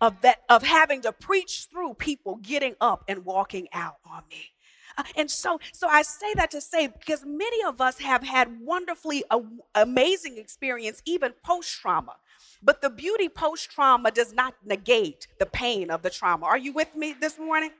of 0.00 0.20
that 0.22 0.38
of 0.48 0.62
having 0.62 1.02
to 1.02 1.12
preach 1.12 1.66
through 1.70 1.94
people 1.94 2.36
getting 2.36 2.74
up 2.80 3.04
and 3.08 3.24
walking 3.24 3.68
out 3.72 3.96
on 4.08 4.22
me. 4.30 4.50
Uh, 4.96 5.02
and 5.16 5.30
so, 5.30 5.58
so 5.72 5.88
I 5.88 6.02
say 6.02 6.34
that 6.34 6.50
to 6.52 6.60
say 6.60 6.86
because 6.86 7.24
many 7.24 7.64
of 7.64 7.80
us 7.80 7.98
have 7.98 8.22
had 8.22 8.60
wonderfully 8.60 9.24
uh, 9.30 9.40
amazing 9.74 10.38
experience 10.38 11.02
even 11.04 11.32
post 11.44 11.80
trauma. 11.80 12.14
But 12.62 12.82
the 12.82 12.90
beauty 12.90 13.28
post 13.28 13.70
trauma 13.70 14.10
does 14.10 14.32
not 14.32 14.54
negate 14.64 15.26
the 15.38 15.46
pain 15.46 15.90
of 15.90 16.02
the 16.02 16.10
trauma. 16.10 16.46
Are 16.46 16.58
you 16.58 16.72
with 16.72 16.94
me 16.94 17.14
this 17.18 17.38
morning? 17.38 17.70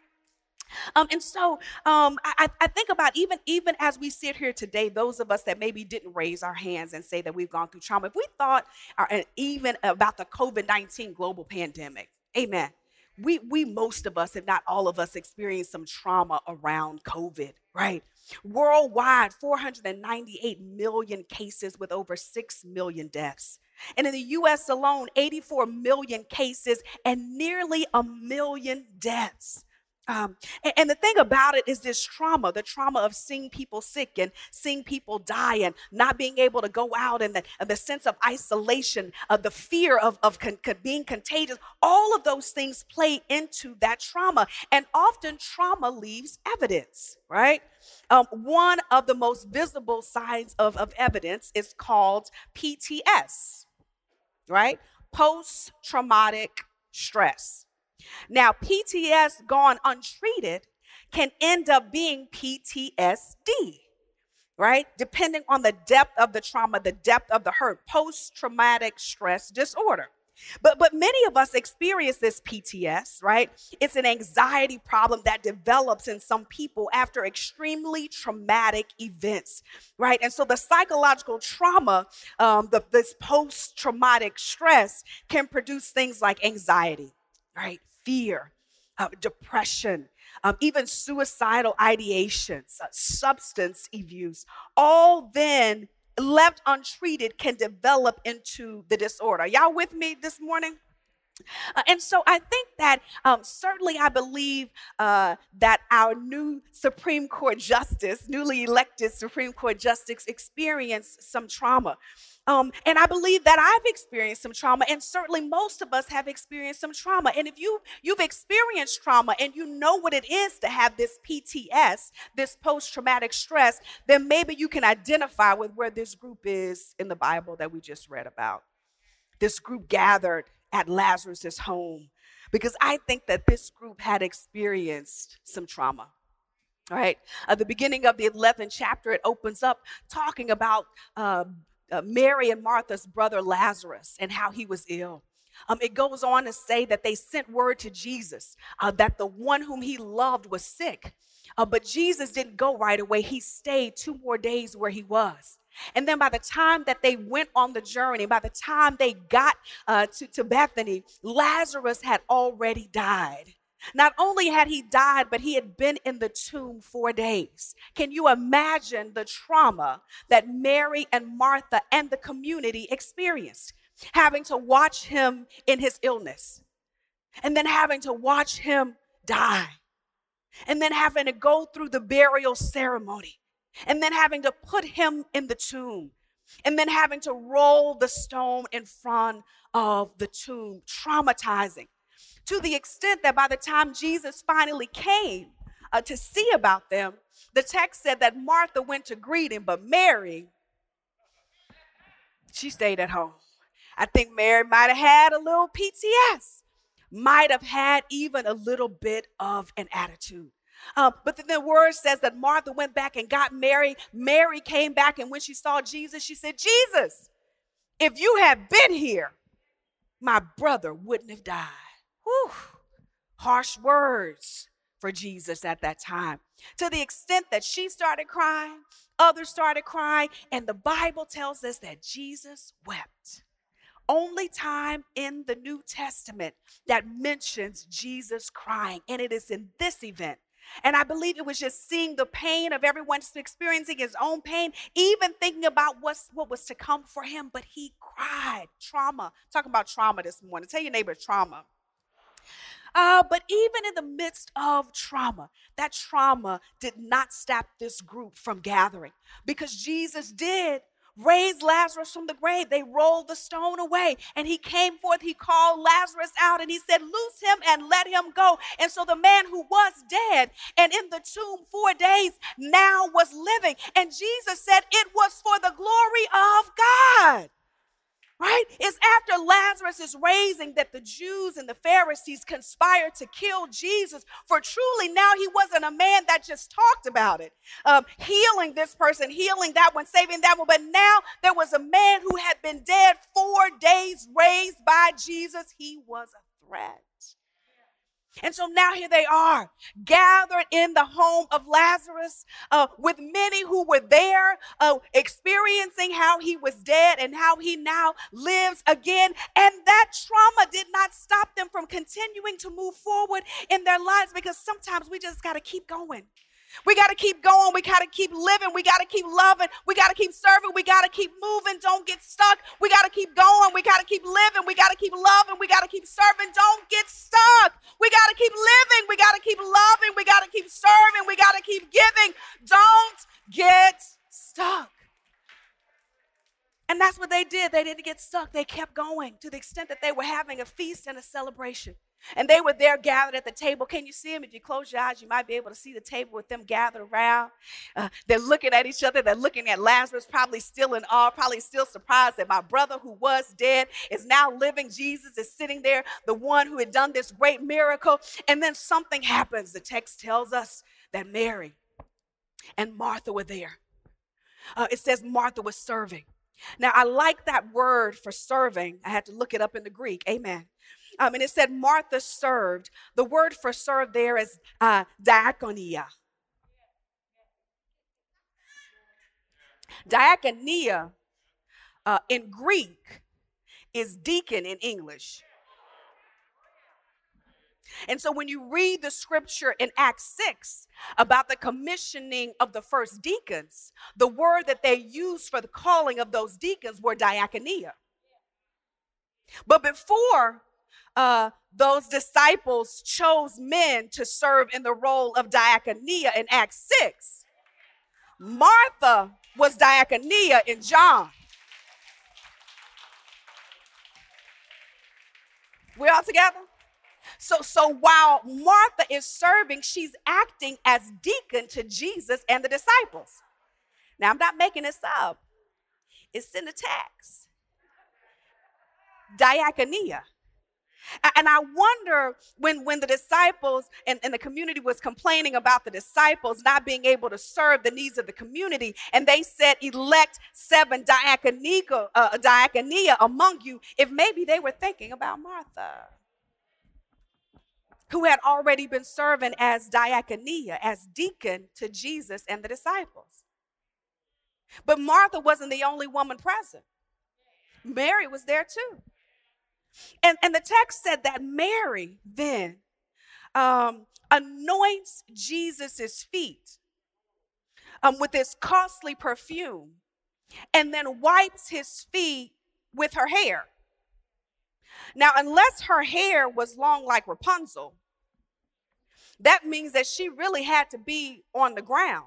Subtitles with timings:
[0.96, 1.54] Um, and so
[1.86, 5.42] um, I, I, think about even even as we sit here today, those of us
[5.42, 8.26] that maybe didn't raise our hands and say that we've gone through trauma, if we
[8.38, 8.64] thought
[8.98, 12.70] uh, even about the COVID 19 global pandemic, amen.
[13.16, 17.52] We, we, most of us, if not all of us, experienced some trauma around COVID,
[17.72, 18.02] right?
[18.44, 23.58] Worldwide, 498 million cases with over 6 million deaths.
[23.96, 29.64] And in the US alone, 84 million cases and nearly a million deaths.
[30.06, 33.80] Um, and, and, the thing about it is this trauma the trauma of seeing people
[33.80, 37.70] sick and seeing people die and not being able to go out and the, and
[37.70, 41.56] the sense of isolation, of the fear of, of con- con- being contagious.
[41.80, 44.46] All of those things play into that trauma.
[44.70, 47.62] And often trauma leaves evidence, right?
[48.10, 53.64] Um, one of the most visible signs of, of evidence is called PTS
[54.48, 54.78] right?
[55.12, 57.66] Post traumatic stress.
[58.28, 60.66] Now, PTS gone untreated
[61.10, 63.80] can end up being PTSD
[64.56, 64.86] right?
[64.96, 69.50] Depending on the depth of the trauma, the depth of the hurt, post traumatic stress
[69.50, 70.08] disorder.
[70.62, 73.50] But but many of us experience this PTS, right?
[73.80, 79.62] It's an anxiety problem that develops in some people after extremely traumatic events,
[79.96, 80.18] right?
[80.20, 82.08] And so the psychological trauma,
[82.40, 87.12] um, the, this post-traumatic stress, can produce things like anxiety,
[87.56, 87.80] right?
[88.04, 88.52] Fear,
[88.98, 90.08] uh, depression,
[90.42, 94.44] um, even suicidal ideations, uh, substance abuse,
[94.76, 99.46] all then left untreated can develop into the disorder.
[99.46, 100.76] Y'all with me this morning?
[101.74, 107.28] Uh, and so I think that um, certainly I believe uh, that our new Supreme
[107.28, 111.96] Court justice, newly elected Supreme Court justice, experienced some trauma.
[112.46, 116.28] Um, and I believe that I've experienced some trauma, and certainly most of us have
[116.28, 117.32] experienced some trauma.
[117.36, 121.18] And if you you've experienced trauma and you know what it is to have this
[121.28, 127.08] PTS, this post-traumatic stress, then maybe you can identify with where this group is in
[127.08, 128.62] the Bible that we just read about.
[129.40, 132.10] This group gathered at Lazarus's home
[132.50, 136.08] because I think that this group had experienced some trauma.
[136.90, 137.16] All right.
[137.48, 141.44] At the beginning of the 11th chapter, it opens up talking about uh,
[141.90, 145.22] uh, Mary and Martha's brother Lazarus and how he was ill.
[145.68, 149.26] Um, it goes on to say that they sent word to Jesus uh, that the
[149.26, 151.14] one whom he loved was sick.
[151.56, 153.22] Uh, but Jesus didn't go right away.
[153.22, 155.58] He stayed two more days where he was.
[155.94, 159.14] And then by the time that they went on the journey, by the time they
[159.14, 163.54] got uh, to, to Bethany, Lazarus had already died.
[163.94, 167.74] Not only had he died, but he had been in the tomb four days.
[167.94, 173.74] Can you imagine the trauma that Mary and Martha and the community experienced?
[174.12, 176.62] Having to watch him in his illness,
[177.42, 179.68] and then having to watch him die,
[180.66, 183.38] and then having to go through the burial ceremony,
[183.86, 186.10] and then having to put him in the tomb,
[186.64, 191.88] and then having to roll the stone in front of the tomb, traumatizing
[192.46, 195.48] to the extent that by the time Jesus finally came
[195.92, 197.14] uh, to see about them,
[197.54, 200.46] the text said that Martha went to greet him, but Mary,
[202.52, 203.32] she stayed at home.
[203.96, 206.62] I think Mary might have had a little PTS,
[207.10, 210.50] might have had even a little bit of an attitude.
[210.96, 213.96] Um, but then the word says that Martha went back and got Mary.
[214.12, 217.28] Mary came back, and when she saw Jesus, she said, Jesus,
[217.98, 219.32] if you had been here,
[220.20, 221.68] my brother wouldn't have died.
[222.24, 222.50] Whew,
[223.36, 224.68] harsh words
[225.00, 226.40] for Jesus at that time.
[226.78, 228.78] To the extent that she started crying,
[229.18, 233.44] others started crying, and the Bible tells us that Jesus wept.
[234.08, 236.54] Only time in the New Testament
[236.86, 240.38] that mentions Jesus crying, and it is in this event
[240.82, 244.72] and I believe it was just seeing the pain of everyone experiencing his own pain,
[244.94, 247.50] even thinking about what's, what was to come for him.
[247.52, 248.66] But he cried.
[248.80, 249.32] Trauma.
[249.52, 250.68] Talking about trauma this morning.
[250.68, 251.64] Tell your neighbor trauma.
[252.94, 258.38] Uh, but even in the midst of trauma, that trauma did not stop this group
[258.38, 259.12] from gathering
[259.44, 260.82] because Jesus did
[261.16, 262.70] raise Lazarus from the grave.
[262.70, 265.22] They rolled the stone away and he came forth.
[265.22, 268.58] He called Lazarus out and he said, Loose him and let him go.
[268.80, 273.32] And so the man who was dead and in the tomb four days now was
[273.34, 273.76] living.
[273.96, 277.50] And Jesus said, It was for the glory of God
[278.40, 278.64] right?
[278.80, 284.24] It's after Lazarus is raising that the Jews and the Pharisees conspired to kill Jesus.
[284.46, 287.52] For truly now he wasn't a man that just talked about it,
[287.84, 290.66] um, healing this person, healing that one, saving that one.
[290.66, 295.74] But now there was a man who had been dead four days, raised by Jesus.
[295.78, 297.02] He was a threat.
[298.42, 299.70] And so now here they are,
[300.04, 306.38] gathered in the home of Lazarus uh, with many who were there, uh, experiencing how
[306.40, 309.32] he was dead and how he now lives again.
[309.56, 314.32] And that trauma did not stop them from continuing to move forward in their lives
[314.34, 316.24] because sometimes we just got to keep going.
[316.86, 317.72] We got to keep going.
[317.74, 318.70] We got to keep living.
[318.74, 319.68] We got to keep loving.
[319.86, 320.70] We got to keep serving.
[320.74, 321.78] We got to keep moving.
[321.80, 322.58] Don't get stuck.
[322.80, 323.70] We got to keep going.
[323.74, 324.66] We got to keep living.
[324.66, 325.56] We got to keep loving.
[325.60, 326.52] We got to keep serving.
[326.54, 327.72] Don't get stuck.
[328.00, 329.02] We got to keep living.
[329.08, 330.12] We got to keep loving.
[330.16, 331.26] We got to keep serving.
[331.26, 332.34] We got to keep giving.
[332.66, 334.90] Don't get stuck.
[336.88, 337.72] And that's what they did.
[337.72, 338.52] They didn't get stuck.
[338.52, 341.94] They kept going to the extent that they were having a feast and a celebration.
[342.36, 343.86] And they were there gathered at the table.
[343.86, 344.44] Can you see them?
[344.44, 346.62] If you close your eyes, you might be able to see the table with them
[346.62, 347.50] gathered around.
[347.96, 349.22] Uh, they're looking at each other.
[349.22, 353.12] They're looking at Lazarus, probably still in awe, probably still surprised that my brother who
[353.12, 354.90] was dead is now living.
[354.90, 358.18] Jesus is sitting there, the one who had done this great miracle.
[358.48, 359.72] And then something happens.
[359.72, 360.82] The text tells us
[361.12, 361.74] that Mary
[362.76, 363.78] and Martha were there.
[364.76, 366.24] Uh, it says Martha was serving.
[366.78, 368.98] Now, I like that word for serving.
[369.04, 370.22] I had to look it up in the Greek.
[370.28, 370.66] Amen.
[371.18, 372.90] Um, and it said Martha served.
[373.14, 376.06] The word for serve there is uh, diakonia.
[380.08, 381.12] Diakonia
[382.06, 383.22] uh, in Greek
[383.92, 385.42] is deacon in English.
[388.08, 392.82] And so when you read the scripture in Acts 6 about the commissioning of the
[392.82, 397.92] first deacons, the word that they used for the calling of those deacons were diakonia.
[399.66, 400.62] But before
[401.16, 407.44] uh, those disciples chose men to serve in the role of diakonia in Acts 6,
[408.38, 411.30] Martha was diakonia in John.
[415.98, 416.58] We all together?
[417.38, 423.40] So, so while Martha is serving, she's acting as deacon to Jesus and the disciples.
[424.18, 425.38] Now, I'm not making this up,
[426.32, 427.48] it's in the text.
[429.38, 430.20] Diakonia.
[431.36, 435.90] And I wonder when, when the disciples and, and the community was complaining about the
[435.90, 440.38] disciples not being able to serve the needs of the community, and they said, elect
[440.52, 446.08] seven diakonia, uh, diakonia among you, if maybe they were thinking about Martha
[448.10, 453.42] who had already been serving as diakonia, as deacon to Jesus and the disciples.
[454.86, 456.84] But Martha wasn't the only woman present,
[457.84, 459.02] Mary was there too.
[460.22, 462.78] And, and the text said that Mary then
[463.54, 466.78] um, anoints Jesus' feet
[468.02, 469.92] um, with this costly perfume
[470.72, 472.52] and then wipes his feet
[472.94, 473.64] with her hair.
[475.14, 477.94] Now, unless her hair was long like Rapunzel,
[479.40, 482.26] that means that she really had to be on the ground.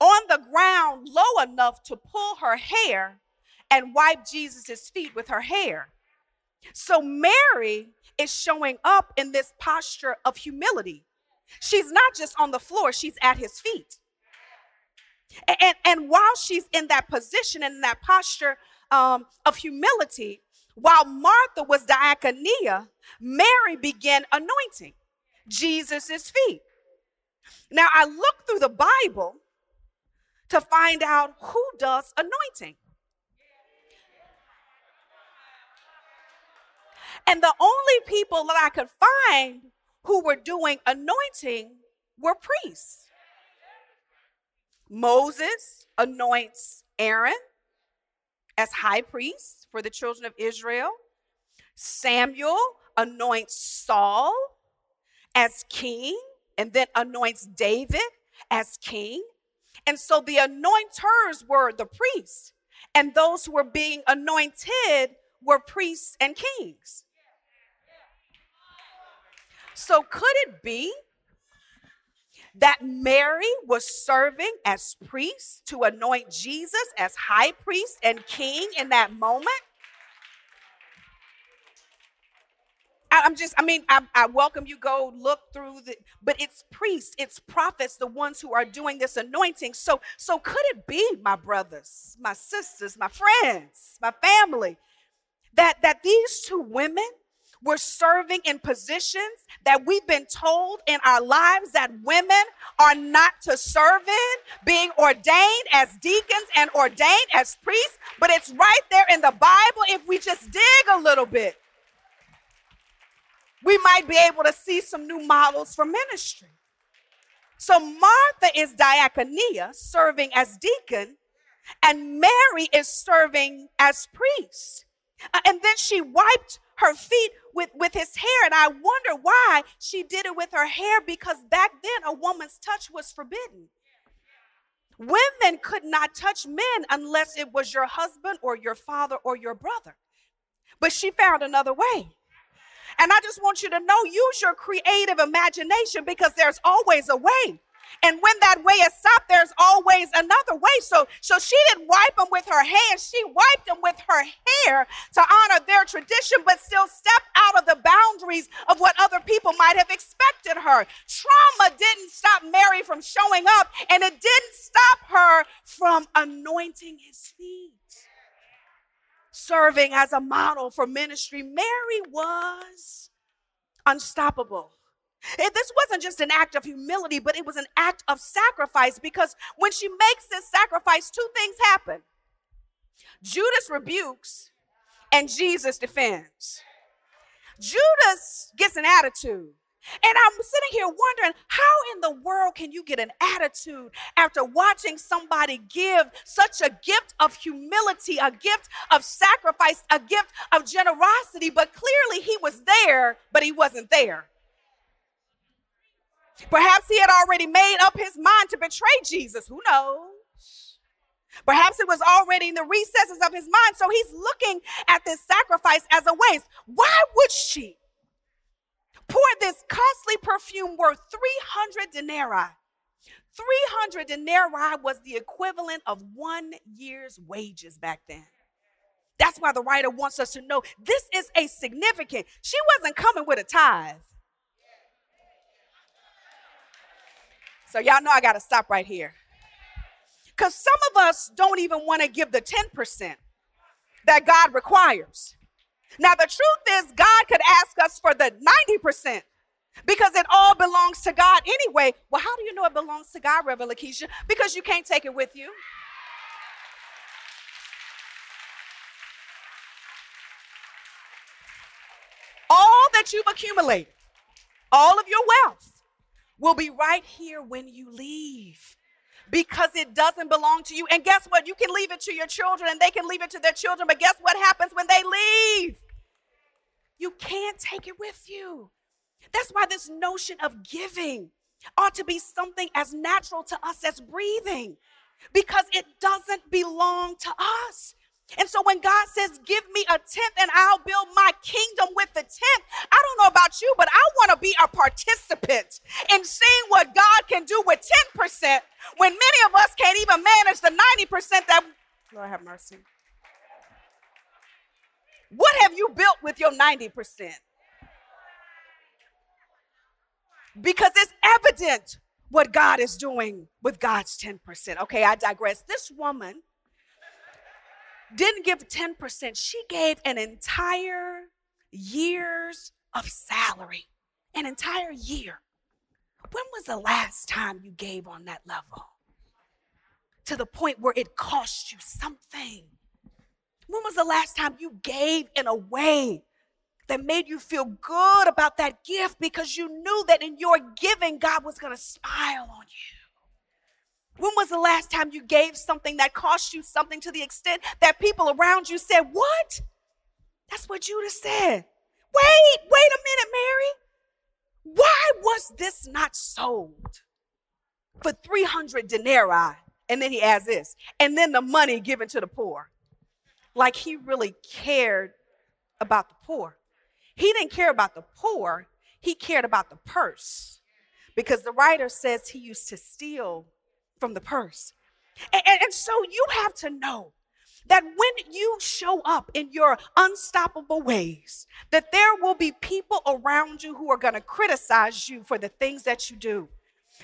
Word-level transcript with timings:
On 0.00 0.22
the 0.28 0.40
ground, 0.50 1.08
low 1.08 1.42
enough 1.42 1.82
to 1.84 1.96
pull 1.96 2.36
her 2.36 2.56
hair 2.56 3.20
and 3.70 3.94
wipe 3.94 4.26
Jesus' 4.26 4.90
feet 4.90 5.14
with 5.14 5.28
her 5.28 5.42
hair. 5.42 5.88
So 6.72 7.00
Mary 7.00 7.88
is 8.18 8.34
showing 8.34 8.78
up 8.84 9.12
in 9.16 9.32
this 9.32 9.52
posture 9.58 10.16
of 10.24 10.36
humility. 10.38 11.04
She's 11.60 11.90
not 11.90 12.14
just 12.16 12.34
on 12.38 12.50
the 12.50 12.58
floor, 12.58 12.92
she's 12.92 13.14
at 13.22 13.38
his 13.38 13.60
feet. 13.60 13.98
And, 15.46 15.74
and, 15.84 16.08
while 16.08 16.34
she's 16.40 16.68
in 16.72 16.88
that 16.88 17.08
position 17.08 17.62
and 17.62 17.76
in 17.76 17.80
that 17.82 18.00
posture 18.00 18.56
um, 18.90 19.26
of 19.44 19.56
humility, 19.56 20.40
while 20.74 21.04
Martha 21.04 21.64
was 21.68 21.84
diakonia, 21.84 22.88
Mary 23.20 23.76
began 23.80 24.24
anointing. 24.32 24.94
Jesus' 25.46 26.30
feet. 26.30 26.62
Now, 27.70 27.88
I 27.92 28.04
looked 28.04 28.48
through 28.48 28.60
the 28.60 28.68
Bible 29.04 29.36
to 30.48 30.60
find 30.60 31.02
out 31.02 31.34
who 31.42 31.62
does 31.78 32.12
anointing. 32.16 32.76
And 37.28 37.42
the 37.42 37.54
only 37.60 38.00
people 38.06 38.44
that 38.44 38.56
I 38.64 38.70
could 38.70 38.88
find 38.88 39.60
who 40.04 40.24
were 40.24 40.36
doing 40.36 40.78
anointing 40.86 41.72
were 42.18 42.34
priests. 42.34 43.06
Moses 44.88 45.86
anoints 45.98 46.84
Aaron 46.98 47.34
as 48.56 48.72
high 48.72 49.02
priest 49.02 49.66
for 49.70 49.82
the 49.82 49.90
children 49.90 50.24
of 50.24 50.32
Israel. 50.38 50.90
Samuel 51.76 52.58
anoints 52.96 53.56
Saul 53.56 54.34
as 55.34 55.64
king 55.68 56.18
and 56.56 56.72
then 56.72 56.86
anoints 56.96 57.46
David 57.46 58.00
as 58.50 58.78
king. 58.80 59.22
And 59.86 59.98
so 59.98 60.20
the 60.20 60.36
anointers 60.36 61.44
were 61.48 61.72
the 61.72 61.86
priests, 61.86 62.52
and 62.94 63.14
those 63.14 63.44
who 63.46 63.52
were 63.52 63.64
being 63.64 64.02
anointed 64.08 65.16
were 65.42 65.60
priests 65.60 66.16
and 66.20 66.36
kings. 66.36 67.04
So 69.78 70.02
could 70.02 70.34
it 70.48 70.60
be 70.60 70.92
that 72.56 72.78
Mary 72.82 73.46
was 73.64 73.86
serving 73.86 74.50
as 74.64 74.96
priest 75.06 75.66
to 75.66 75.82
anoint 75.84 76.32
Jesus 76.32 76.84
as 76.98 77.14
high 77.14 77.52
priest 77.52 77.96
and 78.02 78.26
king 78.26 78.66
in 78.76 78.88
that 78.88 79.12
moment? 79.12 79.46
I, 83.12 83.20
am 83.20 83.36
just, 83.36 83.54
I 83.56 83.62
mean, 83.62 83.84
I, 83.88 84.02
I, 84.16 84.26
welcome 84.26 84.66
you 84.66 84.76
go 84.76 85.12
look 85.16 85.38
through 85.54 85.82
the, 85.86 85.94
but 86.20 86.40
it's 86.40 86.64
priests, 86.72 87.14
it's 87.16 87.38
prophets, 87.38 87.96
the 87.96 88.08
ones 88.08 88.40
who 88.40 88.52
are 88.54 88.64
doing 88.64 88.98
this 88.98 89.16
anointing. 89.16 89.74
So, 89.74 90.00
so 90.16 90.40
could 90.40 90.64
it 90.70 90.88
be, 90.88 91.08
my 91.22 91.36
brothers, 91.36 92.16
my 92.20 92.32
sisters, 92.32 92.98
my 92.98 93.08
friends, 93.08 93.96
my 94.02 94.12
family, 94.20 94.76
that 95.54 95.82
that 95.82 96.02
these 96.02 96.40
two 96.40 96.60
women 96.60 97.08
were 97.64 97.76
serving 97.76 98.40
in 98.44 98.58
positions 98.58 99.46
that 99.64 99.86
we've 99.86 100.06
been 100.06 100.26
told 100.26 100.80
in 100.86 100.98
our 101.04 101.22
lives 101.22 101.72
that 101.72 101.90
women 102.04 102.44
are 102.78 102.94
not 102.94 103.32
to 103.42 103.56
serve 103.56 104.02
in, 104.06 104.36
being 104.64 104.90
ordained 104.98 105.66
as 105.72 105.96
deacons 106.00 106.48
and 106.56 106.70
ordained 106.70 107.28
as 107.34 107.56
priests, 107.62 107.98
but 108.20 108.30
it's 108.30 108.52
right 108.52 108.80
there 108.90 109.06
in 109.12 109.20
the 109.20 109.34
Bible 109.38 109.82
if 109.88 110.06
we 110.06 110.18
just 110.18 110.50
dig 110.50 110.62
a 110.92 110.98
little 110.98 111.26
bit 111.26 111.56
we 113.64 113.78
might 113.78 114.08
be 114.08 114.16
able 114.28 114.44
to 114.44 114.52
see 114.52 114.80
some 114.80 115.06
new 115.06 115.20
models 115.26 115.74
for 115.74 115.84
ministry. 115.84 116.48
So 117.58 117.78
Martha 117.78 118.56
is 118.56 118.74
diakonia, 118.74 119.74
serving 119.74 120.30
as 120.34 120.56
deacon, 120.56 121.16
and 121.82 122.20
Mary 122.20 122.68
is 122.72 122.86
serving 122.86 123.68
as 123.78 124.06
priest. 124.12 124.86
Uh, 125.34 125.40
and 125.46 125.60
then 125.62 125.76
she 125.76 126.00
wiped 126.00 126.58
her 126.76 126.94
feet 126.94 127.32
with, 127.54 127.70
with 127.74 127.92
his 127.94 128.16
hair. 128.16 128.44
And 128.44 128.54
I 128.54 128.68
wonder 128.68 129.20
why 129.20 129.62
she 129.78 130.02
did 130.02 130.26
it 130.26 130.36
with 130.36 130.50
her 130.52 130.66
hair 130.66 131.00
because 131.04 131.44
back 131.50 131.72
then 131.82 132.02
a 132.06 132.14
woman's 132.14 132.58
touch 132.58 132.90
was 132.92 133.12
forbidden. 133.12 133.68
Women 134.98 135.60
could 135.62 135.84
not 135.84 136.14
touch 136.14 136.46
men 136.46 136.86
unless 136.90 137.38
it 137.38 137.52
was 137.52 137.72
your 137.72 137.86
husband 137.86 138.38
or 138.42 138.56
your 138.56 138.74
father 138.74 139.16
or 139.22 139.36
your 139.36 139.54
brother. 139.54 139.96
But 140.80 140.92
she 140.92 141.10
found 141.10 141.42
another 141.42 141.72
way. 141.72 142.10
And 142.98 143.12
I 143.12 143.20
just 143.22 143.40
want 143.42 143.62
you 143.62 143.70
to 143.70 143.78
know 143.78 144.04
use 144.04 144.42
your 144.42 144.54
creative 144.54 145.20
imagination 145.20 146.04
because 146.04 146.34
there's 146.34 146.58
always 146.64 147.08
a 147.08 147.16
way. 147.16 147.60
And 148.02 148.20
when 148.20 148.34
that 148.40 148.62
way 148.64 148.74
is 148.74 148.94
stopped, 148.94 149.28
there's 149.28 149.52
always 149.58 150.08
another 150.14 150.54
way. 150.54 150.76
So, 150.80 151.06
so 151.20 151.38
she 151.38 151.56
didn't 151.68 151.88
wipe 151.88 152.16
them 152.16 152.28
with 152.30 152.46
her 152.46 152.64
hands. 152.64 153.08
She 153.08 153.22
wiped 153.24 153.66
them 153.66 153.78
with 153.82 153.96
her 154.08 154.22
hair 154.22 154.86
to 155.14 155.20
honor 155.20 155.64
their 155.66 155.84
tradition, 155.84 156.38
but 156.44 156.60
still 156.60 156.86
step 156.86 157.22
out 157.36 157.58
of 157.58 157.66
the 157.66 157.78
boundaries 157.82 158.48
of 158.68 158.80
what 158.80 158.94
other 159.00 159.20
people 159.20 159.52
might 159.58 159.76
have 159.76 159.90
expected 159.90 160.60
her. 160.60 160.86
Trauma 161.06 161.76
didn't 161.76 162.10
stop 162.10 162.42
Mary 162.44 162.82
from 162.82 163.00
showing 163.00 163.44
up, 163.48 163.68
and 163.90 164.02
it 164.02 164.20
didn't 164.20 164.54
stop 164.54 164.98
her 165.08 165.44
from 165.64 166.06
anointing 166.14 166.98
his 167.00 167.32
feet 167.36 167.72
serving 169.38 169.92
as 169.94 170.12
a 170.12 170.20
model 170.20 170.70
for 170.70 170.86
ministry, 170.86 171.42
Mary 171.42 172.00
was 172.10 173.10
unstoppable. 173.86 174.72
This 175.36 175.72
wasn't 175.76 176.02
just 176.02 176.20
an 176.20 176.30
act 176.32 176.54
of 176.54 176.64
humility, 176.64 177.18
but 177.18 177.36
it 177.36 177.46
was 177.46 177.56
an 177.56 177.66
act 177.76 178.04
of 178.08 178.20
sacrifice 178.20 178.98
because 178.98 179.36
when 179.56 179.72
she 179.72 179.88
makes 179.88 180.26
this 180.30 180.48
sacrifice, 180.48 181.10
two 181.10 181.28
things 181.36 181.56
happen 181.64 182.02
Judas 183.22 183.68
rebukes 183.70 184.50
and 185.12 185.28
Jesus 185.28 185.78
defends. 185.78 186.62
Judas 187.60 188.52
gets 188.56 188.76
an 188.76 188.84
attitude. 188.84 189.54
And 190.02 190.14
I'm 190.16 190.32
sitting 190.32 190.70
here 190.72 190.86
wondering 190.86 191.32
how 191.48 191.74
in 191.94 192.00
the 192.02 192.20
world 192.22 192.54
can 192.54 192.72
you 192.72 192.84
get 192.84 193.00
an 193.00 193.10
attitude 193.20 193.90
after 194.16 194.44
watching 194.44 194.98
somebody 194.98 195.58
give 195.68 196.10
such 196.24 196.60
a 196.60 196.70
gift 196.84 197.14
of 197.18 197.34
humility, 197.36 198.18
a 198.18 198.30
gift 198.30 198.68
of 198.90 199.02
sacrifice, 199.02 199.84
a 199.90 199.98
gift 199.98 200.32
of 200.52 200.66
generosity, 200.66 201.50
but 201.50 201.72
clearly 201.72 202.22
he 202.22 202.36
was 202.42 202.62
there, 202.62 203.18
but 203.32 203.42
he 203.42 203.52
wasn't 203.52 203.90
there. 203.90 204.26
Perhaps 206.50 206.88
he 206.88 207.00
had 207.00 207.10
already 207.10 207.46
made 207.46 207.76
up 207.82 207.98
his 207.98 208.16
mind 208.16 208.48
to 208.50 208.58
betray 208.58 208.88
Jesus. 209.04 209.46
Who 209.48 209.60
knows? 209.68 210.78
Perhaps 211.44 211.80
it 211.80 211.88
was 211.88 212.00
already 212.00 212.48
in 212.48 212.54
the 212.54 212.64
recesses 212.64 213.18
of 213.24 213.32
his 213.32 213.44
mind. 213.44 213.76
So 213.76 213.88
he's 213.88 214.12
looking 214.12 214.60
at 214.88 215.04
this 215.04 215.20
sacrifice 215.20 215.86
as 215.90 216.04
a 216.06 216.14
waste. 216.30 216.46
Why 216.66 217.04
would 217.16 217.30
she 217.30 217.76
pour 219.08 219.20
this 219.40 219.62
costly 219.68 220.16
perfume 220.22 220.76
worth 220.76 221.00
300 221.10 221.90
denarii? 221.92 222.54
300 223.34 224.08
denarii 224.08 224.80
was 224.82 225.00
the 225.04 225.16
equivalent 225.16 225.82
of 225.86 226.02
one 226.14 226.52
year's 226.66 227.20
wages 227.26 227.78
back 227.78 228.00
then. 228.08 228.26
That's 229.18 229.38
why 229.38 229.52
the 229.52 229.62
writer 229.62 229.90
wants 229.90 230.18
us 230.18 230.32
to 230.32 230.40
know 230.40 230.62
this 230.82 231.08
is 231.14 231.30
a 231.36 231.46
significant. 231.46 232.26
She 232.42 232.56
wasn't 232.76 232.96
coming 232.96 233.24
with 233.26 233.38
a 233.38 233.44
tithe. 233.44 233.96
So, 237.70 237.78
y'all 237.78 238.02
know 238.02 238.10
I 238.10 238.20
got 238.20 238.32
to 238.32 238.40
stop 238.40 238.70
right 238.70 238.86
here. 238.86 239.14
Because 240.36 240.54
some 240.54 240.78
of 240.90 241.02
us 241.02 241.30
don't 241.34 241.58
even 241.58 241.80
want 241.80 242.02
to 242.02 242.08
give 242.08 242.32
the 242.32 242.40
10% 242.40 243.16
that 244.06 244.26
God 244.26 244.54
requires. 244.54 245.34
Now, 245.98 246.14
the 246.14 246.26
truth 246.26 246.84
is, 246.84 246.92
God 246.92 247.24
could 247.28 247.40
ask 247.48 247.78
us 247.82 247.98
for 247.98 248.14
the 248.14 248.32
90% 248.84 249.22
because 249.86 250.14
it 250.14 250.26
all 250.30 250.54
belongs 250.54 251.00
to 251.02 251.12
God 251.12 251.42
anyway. 251.46 251.92
Well, 252.10 252.20
how 252.20 252.36
do 252.36 252.44
you 252.44 252.54
know 252.54 252.64
it 252.64 252.74
belongs 252.74 253.10
to 253.12 253.20
God, 253.20 253.46
Reverend 253.46 253.72
Lakeisha? 253.72 254.04
Because 254.28 254.54
you 254.54 254.62
can't 254.62 254.86
take 254.86 255.04
it 255.04 255.14
with 255.14 255.30
you. 255.34 255.50
All 262.50 262.88
that 262.94 263.12
you've 263.12 263.26
accumulated, 263.26 263.92
all 264.72 264.98
of 264.98 265.06
your 265.06 265.20
wealth, 265.44 265.77
will 266.38 266.54
be 266.54 266.70
right 266.70 267.04
here 267.04 267.42
when 267.42 267.68
you 267.68 267.90
leave 267.90 268.76
because 269.30 269.70
it 269.74 269.94
doesn't 269.94 270.30
belong 270.30 270.62
to 270.64 270.74
you. 270.74 270.86
And 270.90 271.04
guess 271.04 271.26
what? 271.28 271.46
You 271.46 271.54
can 271.54 271.74
leave 271.74 271.90
it 271.90 272.00
to 272.00 272.14
your 272.14 272.26
children 272.26 272.70
and 272.70 272.80
they 272.80 272.90
can 272.90 273.06
leave 273.06 273.22
it 273.22 273.30
to 273.30 273.38
their 273.38 273.52
children, 273.52 273.86
but 273.86 273.98
guess 273.98 274.14
what 274.20 274.36
happens 274.36 274.72
when 274.74 274.86
they 274.88 275.02
leave? 275.02 275.76
You 276.98 277.12
can't 277.18 277.58
take 277.58 277.86
it 277.86 277.98
with 277.98 278.24
you. 278.26 278.70
That's 279.32 279.50
why 279.50 279.66
this 279.68 279.88
notion 279.88 280.36
of 280.42 280.62
giving 280.62 281.30
ought 281.76 281.94
to 281.96 282.04
be 282.04 282.18
something 282.18 282.68
as 282.74 282.94
natural 282.94 283.42
to 283.44 283.58
us 283.62 283.84
as 283.84 284.00
breathing 284.00 284.76
because 285.32 285.64
it 285.72 285.84
doesn't 286.00 286.50
belong 286.50 287.16
to 287.20 287.30
us. 287.68 287.94
And 288.36 288.48
so 288.48 288.62
when 288.64 288.80
God 288.80 289.08
says, 289.08 289.40
Give 289.46 289.64
me 289.72 289.84
a 289.88 289.98
tenth 289.98 290.34
and 290.38 290.50
I'll 290.54 290.80
build 290.84 291.08
my 291.14 291.30
kingdom 291.42 291.88
with 291.96 292.12
the 292.12 292.20
tenth, 292.20 292.64
I 292.92 293.00
don't 293.00 293.24
know 293.24 293.28
about 293.28 293.62
you, 293.62 293.72
but 293.78 293.88
I 293.90 294.02
want 294.16 294.32
to 294.32 294.36
be 294.36 294.54
a 294.62 294.68
participant 294.68 295.80
in 296.12 296.24
seeing 296.24 296.64
what 296.68 296.94
God 296.94 297.22
can 297.28 297.44
do 297.44 297.62
with 297.66 297.80
10% 298.16 298.58
when 298.98 299.12
many 299.12 299.38
of 299.46 299.54
us 299.54 299.74
can't 299.78 299.98
even 300.00 300.22
manage 300.22 300.60
the 300.60 300.70
90% 301.08 301.46
that, 301.46 301.64
Lord 302.14 302.28
have 302.28 302.44
mercy. 302.44 302.76
What 305.30 305.54
have 305.60 305.72
you 305.76 305.88
built 305.94 306.16
with 306.22 306.40
your 306.40 306.52
90%? 306.52 307.32
Because 310.60 310.92
it's 310.96 311.12
evident 311.22 311.98
what 312.30 312.52
God 312.52 312.80
is 312.80 312.96
doing 312.96 313.46
with 313.62 313.78
God's 313.78 314.18
10%. 314.18 314.82
Okay, 314.82 315.04
I 315.04 315.14
digress. 315.14 315.62
This 315.62 315.90
woman 315.96 316.42
didn't 318.14 318.44
give 318.44 318.68
10%, 318.68 319.36
she 319.36 319.62
gave 319.68 319.98
an 320.04 320.18
entire 320.18 321.28
year's 321.70 322.72
of 322.94 323.08
salary. 323.08 323.86
An 324.34 324.46
entire 324.46 324.92
year. 324.92 325.40
When 326.30 326.44
was 326.52 326.64
the 326.64 326.76
last 326.76 327.28
time 327.28 327.60
you 327.62 327.70
gave 327.70 328.06
on 328.06 328.24
that 328.24 328.42
level? 328.46 328.84
To 330.26 330.36
the 330.36 330.46
point 330.46 330.80
where 330.80 330.92
it 330.96 331.16
cost 331.16 331.72
you 331.72 331.78
something. 331.80 332.64
When 333.66 333.82
was 333.84 333.94
the 333.94 334.04
last 334.04 334.36
time 334.36 334.56
you 334.58 334.76
gave 334.82 335.28
in 335.34 335.46
a 335.46 335.54
way 335.54 336.24
that 336.88 337.04
made 337.04 337.28
you 337.28 337.38
feel 337.38 337.64
good 337.64 338.28
about 338.28 338.56
that 338.58 338.84
gift 338.84 339.18
because 339.20 339.56
you 339.56 339.68
knew 339.68 340.04
that 340.08 340.22
in 340.22 340.38
your 340.38 340.58
giving, 340.80 341.18
God 341.18 341.44
was 341.44 341.58
going 341.58 341.74
to 341.74 341.80
smile 341.80 342.48
on 342.50 342.64
you? 342.68 342.97
When 344.18 344.32
was 344.36 344.48
the 344.48 344.58
last 344.58 344.90
time 344.90 345.10
you 345.12 345.22
gave 345.22 345.56
something 345.56 345.96
that 345.96 346.12
cost 346.12 346.52
you 346.52 346.62
something 346.62 347.00
to 347.00 347.12
the 347.12 347.22
extent 347.22 347.62
that 347.80 348.00
people 348.00 348.30
around 348.30 348.68
you 348.68 348.78
said, 348.78 349.02
What? 349.12 349.60
That's 350.50 350.68
what 350.68 350.82
Judas 350.82 351.20
said. 351.20 351.64
Wait, 352.14 352.58
wait 352.70 352.90
a 352.92 352.98
minute, 353.04 353.32
Mary. 353.32 354.74
Why 354.76 355.10
was 355.22 355.52
this 355.58 355.86
not 355.88 356.16
sold 356.16 357.02
for 358.02 358.12
300 358.12 358.88
denarii? 358.88 359.56
And 359.88 360.02
then 360.02 360.12
he 360.12 360.20
adds 360.20 360.44
this, 360.44 360.76
and 361.00 361.16
then 361.16 361.32
the 361.32 361.40
money 361.40 361.80
given 361.80 362.08
to 362.08 362.20
the 362.20 362.26
poor. 362.26 362.70
Like 363.54 363.74
he 363.74 363.96
really 363.96 364.34
cared 364.52 365.12
about 365.80 366.10
the 366.10 366.14
poor. 366.22 366.56
He 367.14 367.32
didn't 367.32 367.52
care 367.52 367.70
about 367.70 367.94
the 367.94 368.04
poor, 368.16 368.68
he 369.00 369.14
cared 369.14 369.44
about 369.44 369.70
the 369.70 369.76
purse. 369.76 370.60
Because 371.16 371.42
the 371.42 371.52
writer 371.52 371.88
says 371.88 372.28
he 372.28 372.38
used 372.38 372.68
to 372.68 372.76
steal 372.76 373.46
from 373.98 374.14
the 374.14 374.20
purse. 374.20 374.72
And, 375.32 375.42
and, 375.46 375.62
and 375.62 375.74
so 375.74 375.92
you 376.10 376.24
have 376.30 376.54
to 376.54 376.70
know 376.70 377.12
that 377.66 377.84
when 377.84 378.32
you 378.32 378.56
show 378.60 379.00
up 379.04 379.30
in 379.34 379.52
your 379.52 379.78
unstoppable 379.96 380.80
ways, 380.80 381.46
that 381.70 381.92
there 381.92 382.14
will 382.20 382.34
be 382.34 382.52
people 382.52 383.02
around 383.06 383.62
you 383.62 383.74
who 383.74 383.90
are 383.90 383.98
going 383.98 384.14
to 384.14 384.20
criticize 384.20 385.08
you 385.08 385.22
for 385.22 385.38
the 385.38 385.48
things 385.48 385.82
that 385.82 386.10
you 386.10 386.16
do. 386.16 386.48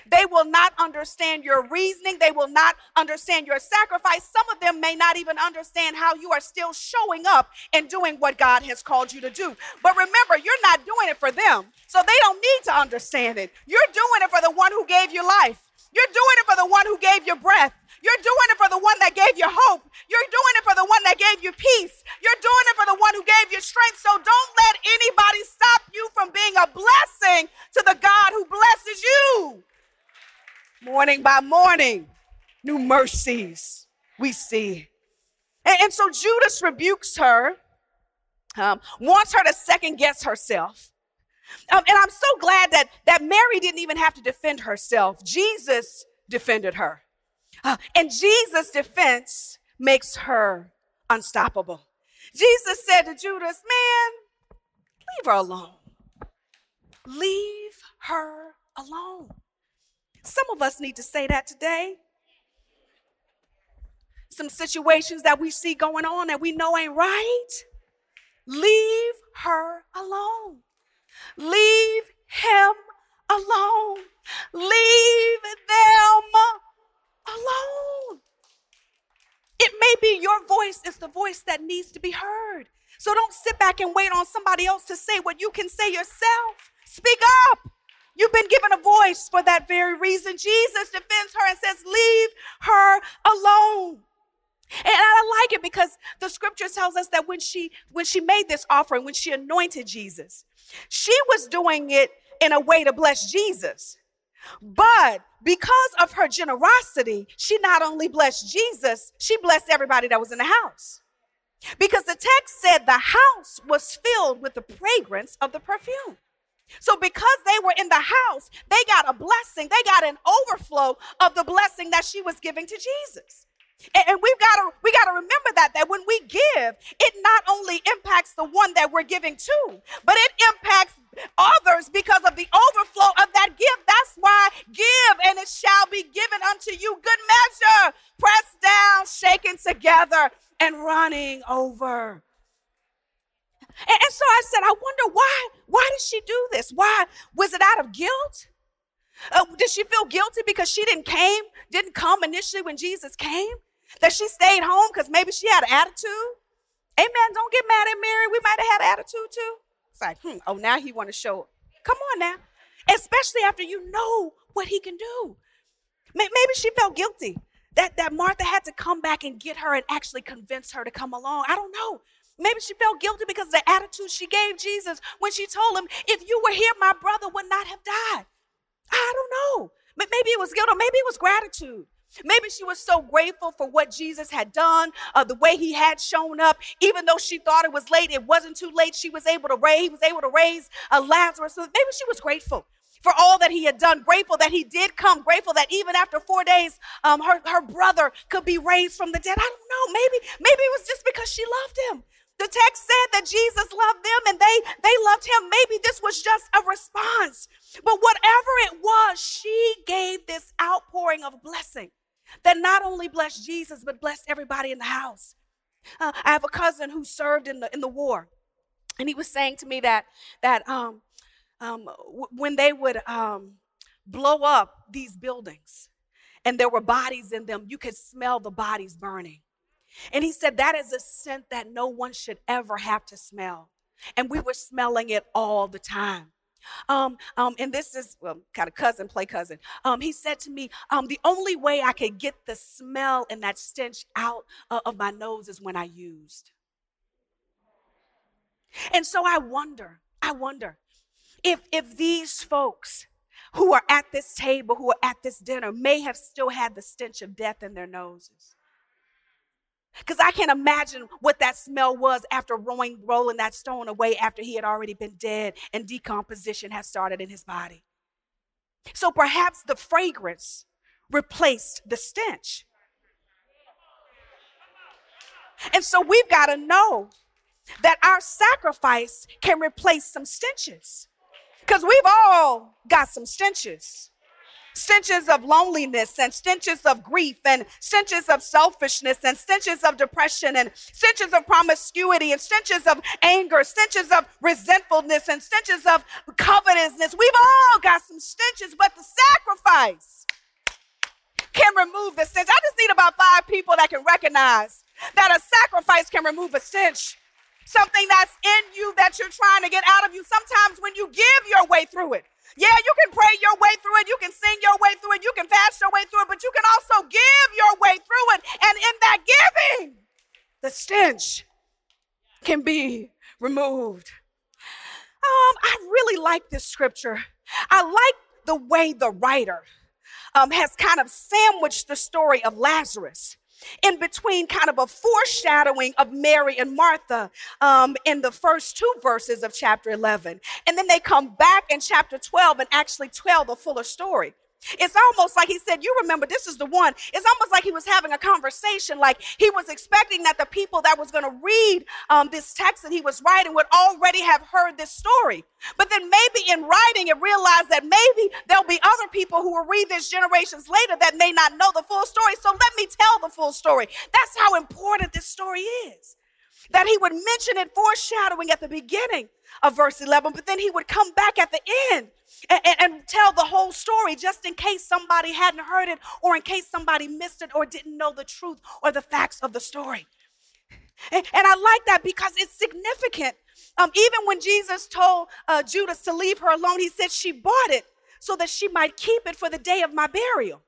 They 0.09 0.25
will 0.29 0.45
not 0.45 0.73
understand 0.77 1.43
your 1.43 1.67
reasoning. 1.67 2.17
They 2.19 2.31
will 2.31 2.49
not 2.49 2.75
understand 2.97 3.47
your 3.47 3.59
sacrifice. 3.59 4.23
Some 4.23 4.49
of 4.53 4.59
them 4.59 4.81
may 4.81 4.95
not 4.95 5.17
even 5.17 5.37
understand 5.37 5.95
how 5.95 6.15
you 6.15 6.31
are 6.31 6.41
still 6.41 6.73
showing 6.73 7.23
up 7.25 7.51
and 7.71 7.87
doing 7.87 8.15
what 8.15 8.37
God 8.37 8.63
has 8.63 8.83
called 8.83 9.13
you 9.13 9.21
to 9.21 9.29
do. 9.29 9.55
But 9.81 9.95
remember, 9.95 10.37
you're 10.43 10.61
not 10.63 10.85
doing 10.85 11.09
it 11.09 11.17
for 11.17 11.31
them, 11.31 11.65
so 11.87 12.01
they 12.05 12.17
don't 12.21 12.35
need 12.41 12.63
to 12.65 12.73
understand 12.73 13.37
it. 13.37 13.53
You're 13.65 13.79
doing 13.93 14.21
it 14.23 14.29
for 14.29 14.41
the 14.41 14.51
one 14.51 14.71
who 14.71 14.85
gave 14.85 15.13
you 15.13 15.25
life. 15.25 15.61
You're 15.95 16.11
doing 16.11 16.37
it 16.43 16.45
for 16.45 16.57
the 16.59 16.67
one 16.67 16.85
who 16.85 16.97
gave 16.99 17.25
you 17.25 17.35
breath. 17.37 17.73
You're 18.03 18.21
doing 18.21 18.47
it 18.51 18.57
for 18.57 18.67
the 18.69 18.77
one 18.77 18.99
that 18.99 19.15
gave 19.15 19.39
you 19.39 19.47
hope. 19.47 19.81
You're 20.09 20.29
doing 20.29 20.55
it 20.59 20.63
for 20.67 20.75
the 20.75 20.83
one 20.83 21.01
that 21.07 21.17
gave 21.17 21.41
you 21.41 21.51
peace. 21.53 22.03
You're 22.21 22.41
doing 22.43 22.65
it 22.67 22.75
for 22.75 22.85
the 22.85 22.99
one 22.99 23.15
who 23.15 23.23
gave 23.23 23.51
you 23.51 23.61
strength. 23.61 24.03
So 24.03 24.11
don't 24.11 24.51
let 24.59 24.75
anybody 24.83 25.41
stop 25.47 25.81
you 25.93 26.09
from 26.13 26.29
being 26.35 26.53
a 26.59 26.67
blessing 26.67 27.47
to 27.73 27.83
the 27.87 27.97
God 27.99 28.29
who 28.35 28.45
blesses 28.45 29.01
you. 29.01 29.63
Morning 30.83 31.23
by 31.23 31.39
morning, 31.39 32.07
new 32.63 32.77
mercies 32.77 33.87
we 34.19 34.33
see. 34.33 34.89
And, 35.63 35.77
and 35.83 35.93
so 35.93 36.09
Judas 36.11 36.61
rebukes 36.61 37.15
her, 37.17 37.55
um, 38.57 38.81
wants 38.99 39.33
her 39.33 39.43
to 39.45 39.53
second 39.53 39.95
guess 39.95 40.23
herself. 40.23 40.91
Um, 41.71 41.83
and 41.87 41.97
I'm 41.97 42.09
so 42.09 42.27
glad 42.39 42.71
that, 42.71 42.89
that 43.05 43.21
Mary 43.21 43.59
didn't 43.59 43.79
even 43.79 43.97
have 43.97 44.13
to 44.15 44.21
defend 44.21 44.61
herself. 44.61 45.23
Jesus 45.23 46.05
defended 46.29 46.75
her. 46.75 47.01
Uh, 47.63 47.77
and 47.95 48.11
Jesus' 48.11 48.69
defense 48.71 49.57
makes 49.79 50.15
her 50.15 50.71
unstoppable. 51.09 51.87
Jesus 52.35 52.83
said 52.85 53.03
to 53.03 53.15
Judas, 53.15 53.61
Man, 53.67 54.11
leave 54.99 55.25
her 55.25 55.39
alone. 55.39 55.73
Leave 57.07 57.77
her 57.99 58.55
alone. 58.77 59.29
Some 60.23 60.45
of 60.51 60.61
us 60.61 60.79
need 60.79 60.95
to 60.95 61.03
say 61.03 61.27
that 61.27 61.47
today. 61.47 61.95
Some 64.29 64.49
situations 64.49 65.21
that 65.21 65.39
we 65.39 65.51
see 65.51 65.75
going 65.75 66.05
on 66.05 66.27
that 66.27 66.41
we 66.41 66.51
know 66.51 66.77
ain't 66.77 66.95
right. 66.95 67.47
Leave 68.47 69.13
her 69.43 69.83
alone. 69.95 70.59
Leave 71.37 72.03
him 72.27 72.73
alone. 73.29 74.05
Leave 74.53 75.41
them 75.67 76.23
alone. 77.27 78.19
It 79.59 79.71
may 79.79 79.93
be 80.01 80.19
your 80.21 80.45
voice 80.45 80.81
is 80.85 80.97
the 80.97 81.07
voice 81.07 81.41
that 81.47 81.61
needs 81.61 81.91
to 81.93 81.99
be 81.99 82.11
heard. 82.11 82.65
So 82.97 83.13
don't 83.13 83.33
sit 83.33 83.59
back 83.59 83.79
and 83.79 83.93
wait 83.95 84.11
on 84.11 84.25
somebody 84.25 84.65
else 84.65 84.85
to 84.85 84.95
say 84.95 85.19
what 85.21 85.41
you 85.41 85.51
can 85.51 85.69
say 85.69 85.89
yourself. 85.89 86.71
Speak 86.85 87.19
up. 87.51 87.59
You've 88.15 88.31
been 88.31 88.47
given 88.47 88.71
a 88.71 88.81
voice 88.81 89.27
for 89.29 89.43
that 89.43 89.67
very 89.67 89.97
reason. 89.97 90.33
Jesus 90.37 90.89
defends 90.91 91.33
her 91.33 91.49
and 91.49 91.57
says, 91.61 91.83
Leave 91.85 92.29
her 92.61 92.99
alone. 93.25 93.99
And 94.71 94.87
I 94.87 95.43
like 95.43 95.53
it 95.53 95.61
because 95.61 95.97
the 96.19 96.29
scripture 96.29 96.67
tells 96.67 96.95
us 96.95 97.07
that 97.09 97.27
when 97.27 97.39
she 97.39 97.71
when 97.91 98.05
she 98.05 98.19
made 98.19 98.45
this 98.49 98.65
offering, 98.69 99.05
when 99.05 99.13
she 99.13 99.31
anointed 99.31 99.87
Jesus, 99.87 100.45
she 100.89 101.15
was 101.29 101.47
doing 101.47 101.91
it 101.91 102.11
in 102.41 102.51
a 102.51 102.59
way 102.59 102.83
to 102.83 102.91
bless 102.91 103.31
Jesus. 103.31 103.97
But 104.61 105.21
because 105.43 105.71
of 106.01 106.13
her 106.13 106.27
generosity, 106.27 107.27
she 107.37 107.57
not 107.59 107.81
only 107.81 108.07
blessed 108.07 108.51
Jesus, 108.51 109.11
she 109.19 109.37
blessed 109.37 109.69
everybody 109.69 110.07
that 110.07 110.19
was 110.19 110.31
in 110.31 110.37
the 110.39 110.51
house. 110.63 111.01
Because 111.79 112.03
the 112.03 112.15
text 112.15 112.61
said 112.61 112.79
the 112.85 112.91
house 112.99 113.59
was 113.67 113.97
filled 114.03 114.41
with 114.41 114.53
the 114.53 114.61
fragrance 114.63 115.37
of 115.41 115.51
the 115.51 115.59
perfume. 115.59 116.17
So 116.79 116.97
because 116.97 117.37
they 117.45 117.63
were 117.63 117.73
in 117.79 117.89
the 117.89 117.95
house, 118.29 118.49
they 118.69 118.77
got 118.87 119.09
a 119.09 119.13
blessing. 119.13 119.69
They 119.69 119.83
got 119.85 120.03
an 120.03 120.17
overflow 120.25 120.97
of 121.19 121.35
the 121.35 121.43
blessing 121.43 121.91
that 121.91 122.05
she 122.05 122.21
was 122.21 122.39
giving 122.39 122.65
to 122.67 122.75
Jesus. 122.75 123.45
And 123.93 124.19
we've 124.21 124.39
got 124.39 124.55
to 124.55 124.71
we 124.83 124.91
got 124.91 125.05
to 125.05 125.11
remember 125.11 125.51
that 125.55 125.71
that 125.75 125.89
when 125.89 126.01
we 126.07 126.19
give, 126.21 126.75
it 126.99 127.13
not 127.21 127.43
only 127.49 127.81
impacts 127.93 128.33
the 128.33 128.45
one 128.45 128.73
that 128.75 128.91
we're 128.91 129.03
giving 129.03 129.35
to, 129.35 129.81
but 130.05 130.15
it 130.17 130.31
impacts 130.53 130.95
others 131.37 131.89
because 131.89 132.23
of 132.25 132.35
the 132.35 132.47
overflow 132.51 133.11
of 133.21 133.31
that 133.33 133.49
gift. 133.57 133.83
That's 133.87 134.15
why 134.17 134.49
give 134.71 135.15
and 135.27 135.37
it 135.37 135.47
shall 135.47 135.85
be 135.91 136.03
given 136.03 136.39
unto 136.49 136.71
you 136.71 136.97
good 137.03 137.19
measure, 137.27 137.95
pressed 138.17 138.61
down, 138.61 139.05
shaken 139.07 139.57
together 139.57 140.31
and 140.59 140.77
running 140.83 141.43
over. 141.49 142.23
And, 143.87 143.99
and 144.01 144.13
so 144.13 144.25
I 144.25 144.41
said, 144.49 144.61
I 144.63 144.73
wonder 144.81 145.13
why 145.13 145.47
why 145.67 145.87
did 145.91 146.01
she 146.01 146.21
do 146.25 146.47
this? 146.51 146.71
Why 146.73 147.05
was 147.35 147.53
it 147.53 147.61
out 147.61 147.79
of 147.79 147.91
guilt? 147.91 148.47
Uh, 149.31 149.45
did 149.57 149.69
she 149.69 149.83
feel 149.83 150.05
guilty 150.05 150.41
because 150.45 150.69
she 150.69 150.83
didn't 150.85 151.05
came, 151.05 151.43
didn't 151.71 151.95
come 151.95 152.23
initially 152.23 152.61
when 152.61 152.77
Jesus 152.77 153.15
came? 153.15 153.55
That 154.01 154.13
she 154.13 154.27
stayed 154.27 154.63
home 154.63 154.89
because 154.93 155.09
maybe 155.09 155.31
she 155.31 155.47
had 155.47 155.63
an 155.63 155.71
attitude? 155.71 156.35
Amen. 156.99 157.29
Don't 157.33 157.51
get 157.51 157.65
mad 157.67 157.87
at 157.87 157.97
Mary. 158.01 158.27
We 158.31 158.39
might 158.43 158.55
have 158.59 158.67
had 158.71 158.81
an 158.81 158.93
attitude 158.93 159.31
too. 159.31 159.55
It's 159.91 160.01
like, 160.01 160.17
hmm, 160.21 160.37
oh, 160.47 160.55
now 160.55 160.79
he 160.79 160.91
want 160.91 161.09
to 161.09 161.13
show. 161.13 161.47
Come 161.83 161.97
on 162.13 162.19
now. 162.19 162.35
Especially 162.93 163.41
after 163.45 163.63
you 163.63 163.89
know 163.89 164.33
what 164.53 164.67
he 164.67 164.79
can 164.79 164.97
do. 164.97 165.37
Maybe 166.13 166.31
she 166.55 166.69
felt 166.77 166.95
guilty 166.95 167.37
that, 167.75 167.97
that 167.97 168.13
Martha 168.13 168.43
had 168.45 168.63
to 168.65 168.71
come 168.71 169.01
back 169.01 169.23
and 169.23 169.39
get 169.39 169.57
her 169.57 169.73
and 169.75 169.83
actually 169.89 170.21
convince 170.21 170.71
her 170.71 170.83
to 170.83 170.91
come 170.91 171.13
along. 171.13 171.45
I 171.47 171.55
don't 171.55 171.73
know. 171.73 172.01
Maybe 172.39 172.59
she 172.59 172.73
felt 172.73 172.99
guilty 172.99 173.25
because 173.27 173.47
of 173.47 173.53
the 173.53 173.69
attitude 173.69 174.11
she 174.11 174.27
gave 174.27 174.57
Jesus 174.57 174.99
when 175.19 175.31
she 175.31 175.45
told 175.47 175.77
him, 175.77 175.87
If 176.07 176.27
you 176.27 176.41
were 176.43 176.53
here, 176.53 176.71
my 176.79 176.93
brother 176.99 177.27
would 177.33 177.49
not 177.49 177.67
have 177.67 177.83
died. 177.83 178.25
I 178.91 179.13
don't 179.15 179.31
know. 179.61 179.71
But 179.97 180.07
Maybe 180.11 180.29
it 180.29 180.39
was 180.39 180.53
guilt 180.53 180.69
or 180.69 180.75
maybe 180.75 180.97
it 180.97 181.05
was 181.05 181.17
gratitude. 181.17 181.85
Maybe 182.23 182.49
she 182.49 182.63
was 182.63 182.79
so 182.79 183.01
grateful 183.01 183.51
for 183.51 183.69
what 183.69 183.91
Jesus 183.91 184.31
had 184.31 184.51
done, 184.51 184.91
uh, 185.13 185.23
the 185.23 185.35
way 185.35 185.57
he 185.57 185.73
had 185.73 185.99
shown 185.99 186.39
up. 186.39 186.57
Even 186.81 187.05
though 187.05 187.17
she 187.17 187.39
thought 187.39 187.65
it 187.65 187.73
was 187.73 187.89
late, 187.89 188.11
it 188.11 188.25
wasn't 188.25 188.57
too 188.57 188.71
late. 188.73 188.95
She 188.95 189.09
was 189.09 189.25
able 189.27 189.49
to 189.49 189.57
raise, 189.57 189.81
he 189.81 189.89
was 189.89 190.03
able 190.03 190.21
to 190.21 190.31
raise 190.33 190.69
uh, 190.91 191.05
Lazarus. 191.07 191.55
Maybe 191.57 191.91
she 191.97 192.05
was 192.07 192.19
grateful 192.19 192.65
for 193.01 193.13
all 193.19 193.37
that 193.39 193.51
he 193.51 193.65
had 193.65 193.77
done, 193.77 194.01
grateful 194.01 194.37
that 194.37 194.51
he 194.51 194.63
did 194.63 194.95
come, 194.95 195.23
grateful 195.23 195.53
that 195.53 195.67
even 195.71 195.95
after 195.95 196.19
four 196.19 196.43
days, 196.43 196.79
um, 197.03 197.21
her, 197.21 197.41
her 197.45 197.61
brother 197.61 198.11
could 198.29 198.45
be 198.45 198.57
raised 198.57 198.97
from 198.97 199.11
the 199.11 199.19
dead. 199.19 199.37
I 199.37 199.49
don't 199.49 199.69
know. 199.69 199.93
Maybe, 199.93 200.25
maybe 200.39 200.61
it 200.63 200.79
was 200.79 200.87
just 200.87 201.05
because 201.05 201.31
she 201.31 201.43
loved 201.63 201.77
him. 201.91 202.03
The 202.39 202.49
text 202.51 202.83
said 202.83 203.07
that 203.13 203.25
Jesus 203.25 203.71
loved 203.71 204.03
them 204.03 204.21
and 204.27 204.39
they, 204.39 204.57
they 204.83 204.95
loved 205.05 205.25
him. 205.25 205.49
Maybe 205.49 205.79
this 205.83 206.01
was 206.03 206.21
just 206.21 206.45
a 206.53 206.67
response. 206.67 207.47
But 207.83 207.99
whatever 208.01 208.53
it 208.67 208.79
was, 208.81 209.21
she 209.21 209.75
gave 209.87 210.27
this 210.27 210.53
outpouring 210.61 211.23
of 211.23 211.41
blessing 211.43 211.91
that 212.43 212.57
not 212.57 212.83
only 212.83 213.07
blessed 213.07 213.45
Jesus, 213.45 213.83
but 213.83 214.01
blessed 214.01 214.23
everybody 214.27 214.71
in 214.71 214.79
the 214.79 214.85
house. 214.85 215.35
Uh, 215.99 216.11
I 216.23 216.31
have 216.31 216.43
a 216.43 216.49
cousin 216.49 216.89
who 216.89 217.03
served 217.03 217.47
in 217.47 217.59
the, 217.59 217.69
in 217.73 217.81
the 217.81 217.87
war. 217.87 218.29
And 218.99 219.07
he 219.09 219.15
was 219.15 219.27
saying 219.27 219.57
to 219.57 219.65
me 219.65 219.79
that, 219.81 220.05
that 220.41 220.67
um, 220.67 221.01
um, 221.59 221.85
w- 221.85 222.27
when 222.31 222.55
they 222.55 222.73
would 222.73 222.99
um, 223.07 223.53
blow 224.05 224.37
up 224.37 224.73
these 224.89 225.17
buildings 225.17 225.89
and 226.43 226.59
there 226.59 226.69
were 226.69 226.81
bodies 226.81 227.31
in 227.31 227.45
them, 227.45 227.65
you 227.67 227.77
could 227.77 227.95
smell 227.95 228.39
the 228.39 228.51
bodies 228.51 228.95
burning. 228.95 229.41
And 230.11 230.23
he 230.23 230.31
said 230.31 230.57
that 230.57 230.75
is 230.75 230.91
a 230.91 230.99
scent 230.99 231.45
that 231.51 231.71
no 231.71 231.87
one 231.87 232.13
should 232.13 232.39
ever 232.47 232.77
have 232.77 233.05
to 233.07 233.17
smell. 233.17 233.69
And 234.17 234.29
we 234.29 234.39
were 234.39 234.53
smelling 234.53 235.09
it 235.09 235.25
all 235.33 235.67
the 235.67 235.79
time. 235.79 236.31
Um, 236.89 237.17
um, 237.37 237.55
and 237.59 237.73
this 237.73 237.95
is 237.95 238.17
well, 238.21 238.39
kind 238.53 238.67
of 238.67 238.75
cousin, 238.75 239.07
play 239.07 239.25
cousin. 239.25 239.59
Um, 239.83 240.01
he 240.01 240.11
said 240.11 240.39
to 240.41 240.51
me, 240.51 240.69
um, 240.89 241.07
the 241.07 241.19
only 241.23 241.55
way 241.55 241.81
I 241.81 241.93
could 241.93 242.17
get 242.17 242.35
the 242.45 242.55
smell 242.55 243.25
and 243.29 243.41
that 243.43 243.57
stench 243.57 244.05
out 244.15 244.45
uh, 244.69 244.79
of 244.85 244.97
my 244.97 245.11
nose 245.11 245.47
is 245.47 245.61
when 245.61 245.75
I 245.75 245.85
used. 245.85 246.51
And 248.93 249.05
so 249.05 249.23
I 249.25 249.37
wonder, 249.37 250.01
I 250.21 250.31
wonder 250.31 250.77
if 251.43 251.61
if 251.71 251.95
these 251.97 252.43
folks 252.43 253.07
who 253.53 253.73
are 253.73 253.83
at 253.89 254.05
this 254.11 254.33
table, 254.33 254.75
who 254.75 254.89
are 254.89 254.97
at 255.03 255.17
this 255.23 255.39
dinner, 255.39 255.71
may 255.71 256.01
have 256.01 256.17
still 256.17 256.49
had 256.49 256.75
the 256.75 256.81
stench 256.81 257.21
of 257.21 257.35
death 257.35 257.63
in 257.63 257.73
their 257.73 257.87
noses. 257.87 258.55
Because 259.99 260.19
I 260.19 260.31
can't 260.31 260.51
imagine 260.51 261.07
what 261.21 261.39
that 261.39 261.55
smell 261.55 261.95
was 261.95 262.25
after 262.31 262.55
rolling, 262.55 262.99
rolling 263.05 263.37
that 263.37 263.53
stone 263.53 263.87
away 263.87 264.17
after 264.17 264.41
he 264.41 264.55
had 264.55 264.65
already 264.65 264.93
been 264.93 265.15
dead 265.17 265.53
and 265.73 265.87
decomposition 265.87 266.71
had 266.71 266.85
started 266.85 267.21
in 267.21 267.29
his 267.29 267.43
body. 267.43 267.83
So 268.93 269.11
perhaps 269.11 269.63
the 269.63 269.75
fragrance 269.75 270.65
replaced 271.11 271.81
the 271.87 271.97
stench. 271.97 272.65
And 275.73 275.83
so 275.83 276.01
we've 276.01 276.29
got 276.29 276.47
to 276.47 276.57
know 276.57 277.09
that 277.81 277.97
our 278.03 278.19
sacrifice 278.19 279.25
can 279.41 279.59
replace 279.59 280.05
some 280.05 280.25
stenches. 280.25 281.07
Because 281.61 281.83
we've 281.83 282.05
all 282.05 282.77
got 282.87 283.07
some 283.07 283.25
stenches 283.25 284.11
stenches 284.75 285.27
of 285.27 285.43
loneliness 285.43 286.19
and 286.19 286.33
stenches 286.33 286.85
of 286.85 287.03
grief 287.03 287.37
and 287.45 287.65
stenches 287.79 288.29
of 288.29 288.43
selfishness 288.43 289.19
and 289.23 289.37
stenches 289.37 289.83
of 289.83 289.97
depression 289.97 290.55
and 290.55 290.69
stenches 290.75 291.33
of 291.33 291.45
promiscuity 291.47 292.31
and 292.31 292.39
stenches 292.39 292.85
of 292.85 293.01
anger, 293.23 293.63
stenches 293.63 294.11
of 294.11 294.25
resentfulness 294.41 295.27
and 295.29 295.41
stenches 295.41 295.85
of 295.85 296.05
covetousness. 296.37 297.15
We've 297.17 297.29
all 297.43 297.79
got 297.79 298.01
some 298.01 298.19
stenches, 298.19 298.75
but 298.77 298.93
the 298.95 299.03
sacrifice 299.03 300.25
can 301.53 301.73
remove 301.75 302.15
the 302.17 302.25
stench. 302.25 302.49
I 302.49 302.59
just 302.61 302.75
need 302.77 302.91
about 302.91 303.15
five 303.15 303.47
people 303.47 303.75
that 303.77 303.89
can 303.89 304.03
recognize 304.05 304.83
that 305.15 305.35
a 305.35 305.39
sacrifice 305.39 306.09
can 306.09 306.23
remove 306.23 306.53
a 306.53 306.59
stench. 306.59 307.17
Something 307.65 308.05
that's 308.09 308.37
in 308.43 308.75
you 308.75 308.93
that 308.97 309.17
you're 309.17 309.29
trying 309.29 309.63
to 309.63 309.69
get 309.69 309.83
out 309.87 310.07
of 310.07 310.13
you. 310.13 310.23
Sometimes 310.23 310.79
when 310.79 310.93
you 310.95 311.07
give 311.07 311.49
your 311.49 311.65
way 311.65 311.85
through 311.85 312.13
it, 312.13 312.25
yeah, 312.57 312.75
you 312.83 312.93
can 313.03 313.13
pray 313.13 313.33
your 313.41 313.55
way 313.59 313.75
through 313.81 313.97
it. 313.99 314.07
You 314.07 314.17
can 314.21 314.31
sing 314.31 314.57
your 314.61 314.77
way 314.81 314.95
through 315.01 315.13
it. 315.13 315.23
You 315.23 315.33
can 315.35 315.47
fast 315.47 315.81
your 315.81 315.89
way 315.91 316.03
through 316.09 316.23
it, 316.23 316.27
but 316.27 316.43
you 316.43 316.51
can 316.53 316.63
also 316.73 317.07
give 317.07 317.47
your 317.55 317.73
way 317.81 317.97
through 317.97 318.27
it. 318.35 318.41
And 318.63 318.75
in 318.77 318.95
that 319.01 319.19
giving, 319.25 319.95
the 320.61 320.69
stench 320.69 321.45
can 322.43 322.61
be 322.61 323.11
removed. 323.39 324.11
Um, 325.23 325.55
I 325.63 325.77
really 325.81 326.21
like 326.21 326.49
this 326.49 326.63
scripture. 326.63 327.23
I 327.69 327.81
like 327.81 328.45
the 328.45 328.55
way 328.55 328.93
the 328.93 329.11
writer 329.11 329.63
um, 330.33 330.51
has 330.51 330.75
kind 330.75 330.99
of 330.99 331.09
sandwiched 331.09 331.87
the 331.87 331.95
story 331.95 332.43
of 332.43 332.57
Lazarus 332.57 333.37
in 333.83 333.99
between 333.99 334.47
kind 334.47 334.69
of 334.69 334.77
a 334.79 334.87
foreshadowing 334.87 335.93
of 335.97 336.11
Mary 336.11 336.57
and 336.59 336.75
Martha 336.75 337.31
um, 337.61 337.95
in 338.05 338.21
the 338.21 338.31
first 338.31 338.77
two 338.77 338.93
verses 339.01 339.43
of 339.43 339.53
chapter 339.53 339.89
11. 339.89 340.39
And 340.67 340.77
then 340.77 340.87
they 340.87 340.99
come 340.99 341.35
back 341.35 341.65
in 341.69 341.79
chapter 341.79 342.17
12 342.17 342.59
and 342.59 342.69
actually 342.71 343.09
tell 343.09 343.45
the 343.45 343.55
fuller 343.55 343.83
story. 343.83 344.33
It's 344.79 344.95
almost 344.95 345.35
like 345.35 345.47
he 345.47 345.59
said, 345.59 345.83
You 345.83 345.95
remember, 346.01 346.25
this 346.25 346.47
is 346.47 346.57
the 346.57 346.65
one. 346.65 346.93
It's 347.13 347.25
almost 347.25 347.51
like 347.51 347.63
he 347.63 347.71
was 347.71 347.85
having 347.85 348.11
a 348.11 348.17
conversation, 348.17 348.99
like 348.99 349.21
he 349.37 349.49
was 349.51 349.69
expecting 349.69 350.23
that 350.23 350.37
the 350.37 350.45
people 350.45 350.81
that 350.81 350.97
was 350.97 351.11
going 351.11 351.23
to 351.23 351.37
read 351.43 351.85
um, 352.09 352.29
this 352.31 352.53
text 352.53 352.83
that 352.83 352.91
he 352.91 353.01
was 353.01 353.21
writing 353.25 353.53
would 353.53 353.67
already 353.73 354.21
have 354.21 354.41
heard 354.51 354.77
this 354.77 354.91
story. 354.91 355.43
But 355.77 355.89
then 355.89 356.09
maybe 356.09 356.49
in 356.49 356.63
writing, 356.63 357.07
it 357.07 357.21
realized 357.21 357.69
that 357.69 357.83
maybe 357.83 358.33
there'll 358.47 358.63
be 358.63 358.79
other 358.83 359.07
people 359.11 359.41
who 359.41 359.51
will 359.51 359.65
read 359.65 359.89
this 359.89 360.09
generations 360.09 360.67
later 360.69 360.97
that 360.99 361.15
may 361.17 361.31
not 361.31 361.53
know 361.57 361.71
the 361.73 361.83
full 361.83 362.05
story. 362.05 362.33
So 362.41 362.49
let 362.49 362.73
me 362.77 362.87
tell 362.87 363.19
the 363.21 363.33
full 363.33 363.51
story. 363.51 363.87
That's 364.13 364.37
how 364.37 364.55
important 364.55 365.13
this 365.13 365.25
story 365.25 365.61
is 365.61 366.15
that 366.71 366.87
he 366.87 366.97
would 366.97 367.11
mention 367.11 367.57
it 367.57 367.71
foreshadowing 367.75 368.49
at 368.49 368.59
the 368.59 368.67
beginning 368.67 369.29
of 369.63 369.75
verse 369.75 370.01
11, 370.01 370.33
but 370.33 370.45
then 370.45 370.59
he 370.59 370.69
would 370.69 370.87
come 370.87 371.11
back 371.13 371.37
at 371.39 371.51
the 371.51 371.61
end 371.93 372.07
and, 372.49 372.61
and, 372.65 372.75
and, 372.79 373.07
tell 373.07 373.31
the 373.31 373.43
whole 373.43 373.71
story 373.71 374.15
just 374.15 374.45
in 374.45 374.53
case 374.53 374.85
somebody 374.85 375.33
hadn't 375.33 375.65
heard 375.65 375.87
it 375.87 375.99
or 376.21 376.35
in 376.35 376.41
case 376.41 376.67
somebody 376.67 377.07
missed 377.07 377.41
it 377.41 377.51
or 377.55 377.65
didn't 377.65 377.97
know 377.97 378.11
the 378.11 378.23
truth 378.23 378.59
or 378.83 378.91
the 378.91 379.01
facts 379.01 379.39
of 379.41 379.53
the 379.53 379.59
story. 379.59 380.07
And, 381.11 381.25
and 381.33 381.47
I 381.47 381.55
like 381.55 381.85
that 381.85 382.01
because 382.03 382.33
it's 382.37 382.57
significant. 382.57 383.35
Um, 383.77 383.91
even 383.95 384.19
when 384.25 384.39
Jesus 384.41 384.87
told 384.87 385.27
uh, 385.47 385.63
Judas 385.63 386.01
to 386.03 386.13
leave 386.13 386.39
her 386.39 386.53
alone, 386.53 386.79
he 386.79 386.89
said 386.89 387.11
she 387.11 387.31
bought 387.31 387.69
it 387.69 387.85
so 388.19 388.35
that 388.37 388.49
she 388.49 388.67
might 388.67 388.97
keep 388.97 389.21
it 389.25 389.35
for 389.35 389.49
the 389.49 389.57
day 389.57 389.81
of 389.81 389.93
my 389.93 390.07
burial. 390.07 390.61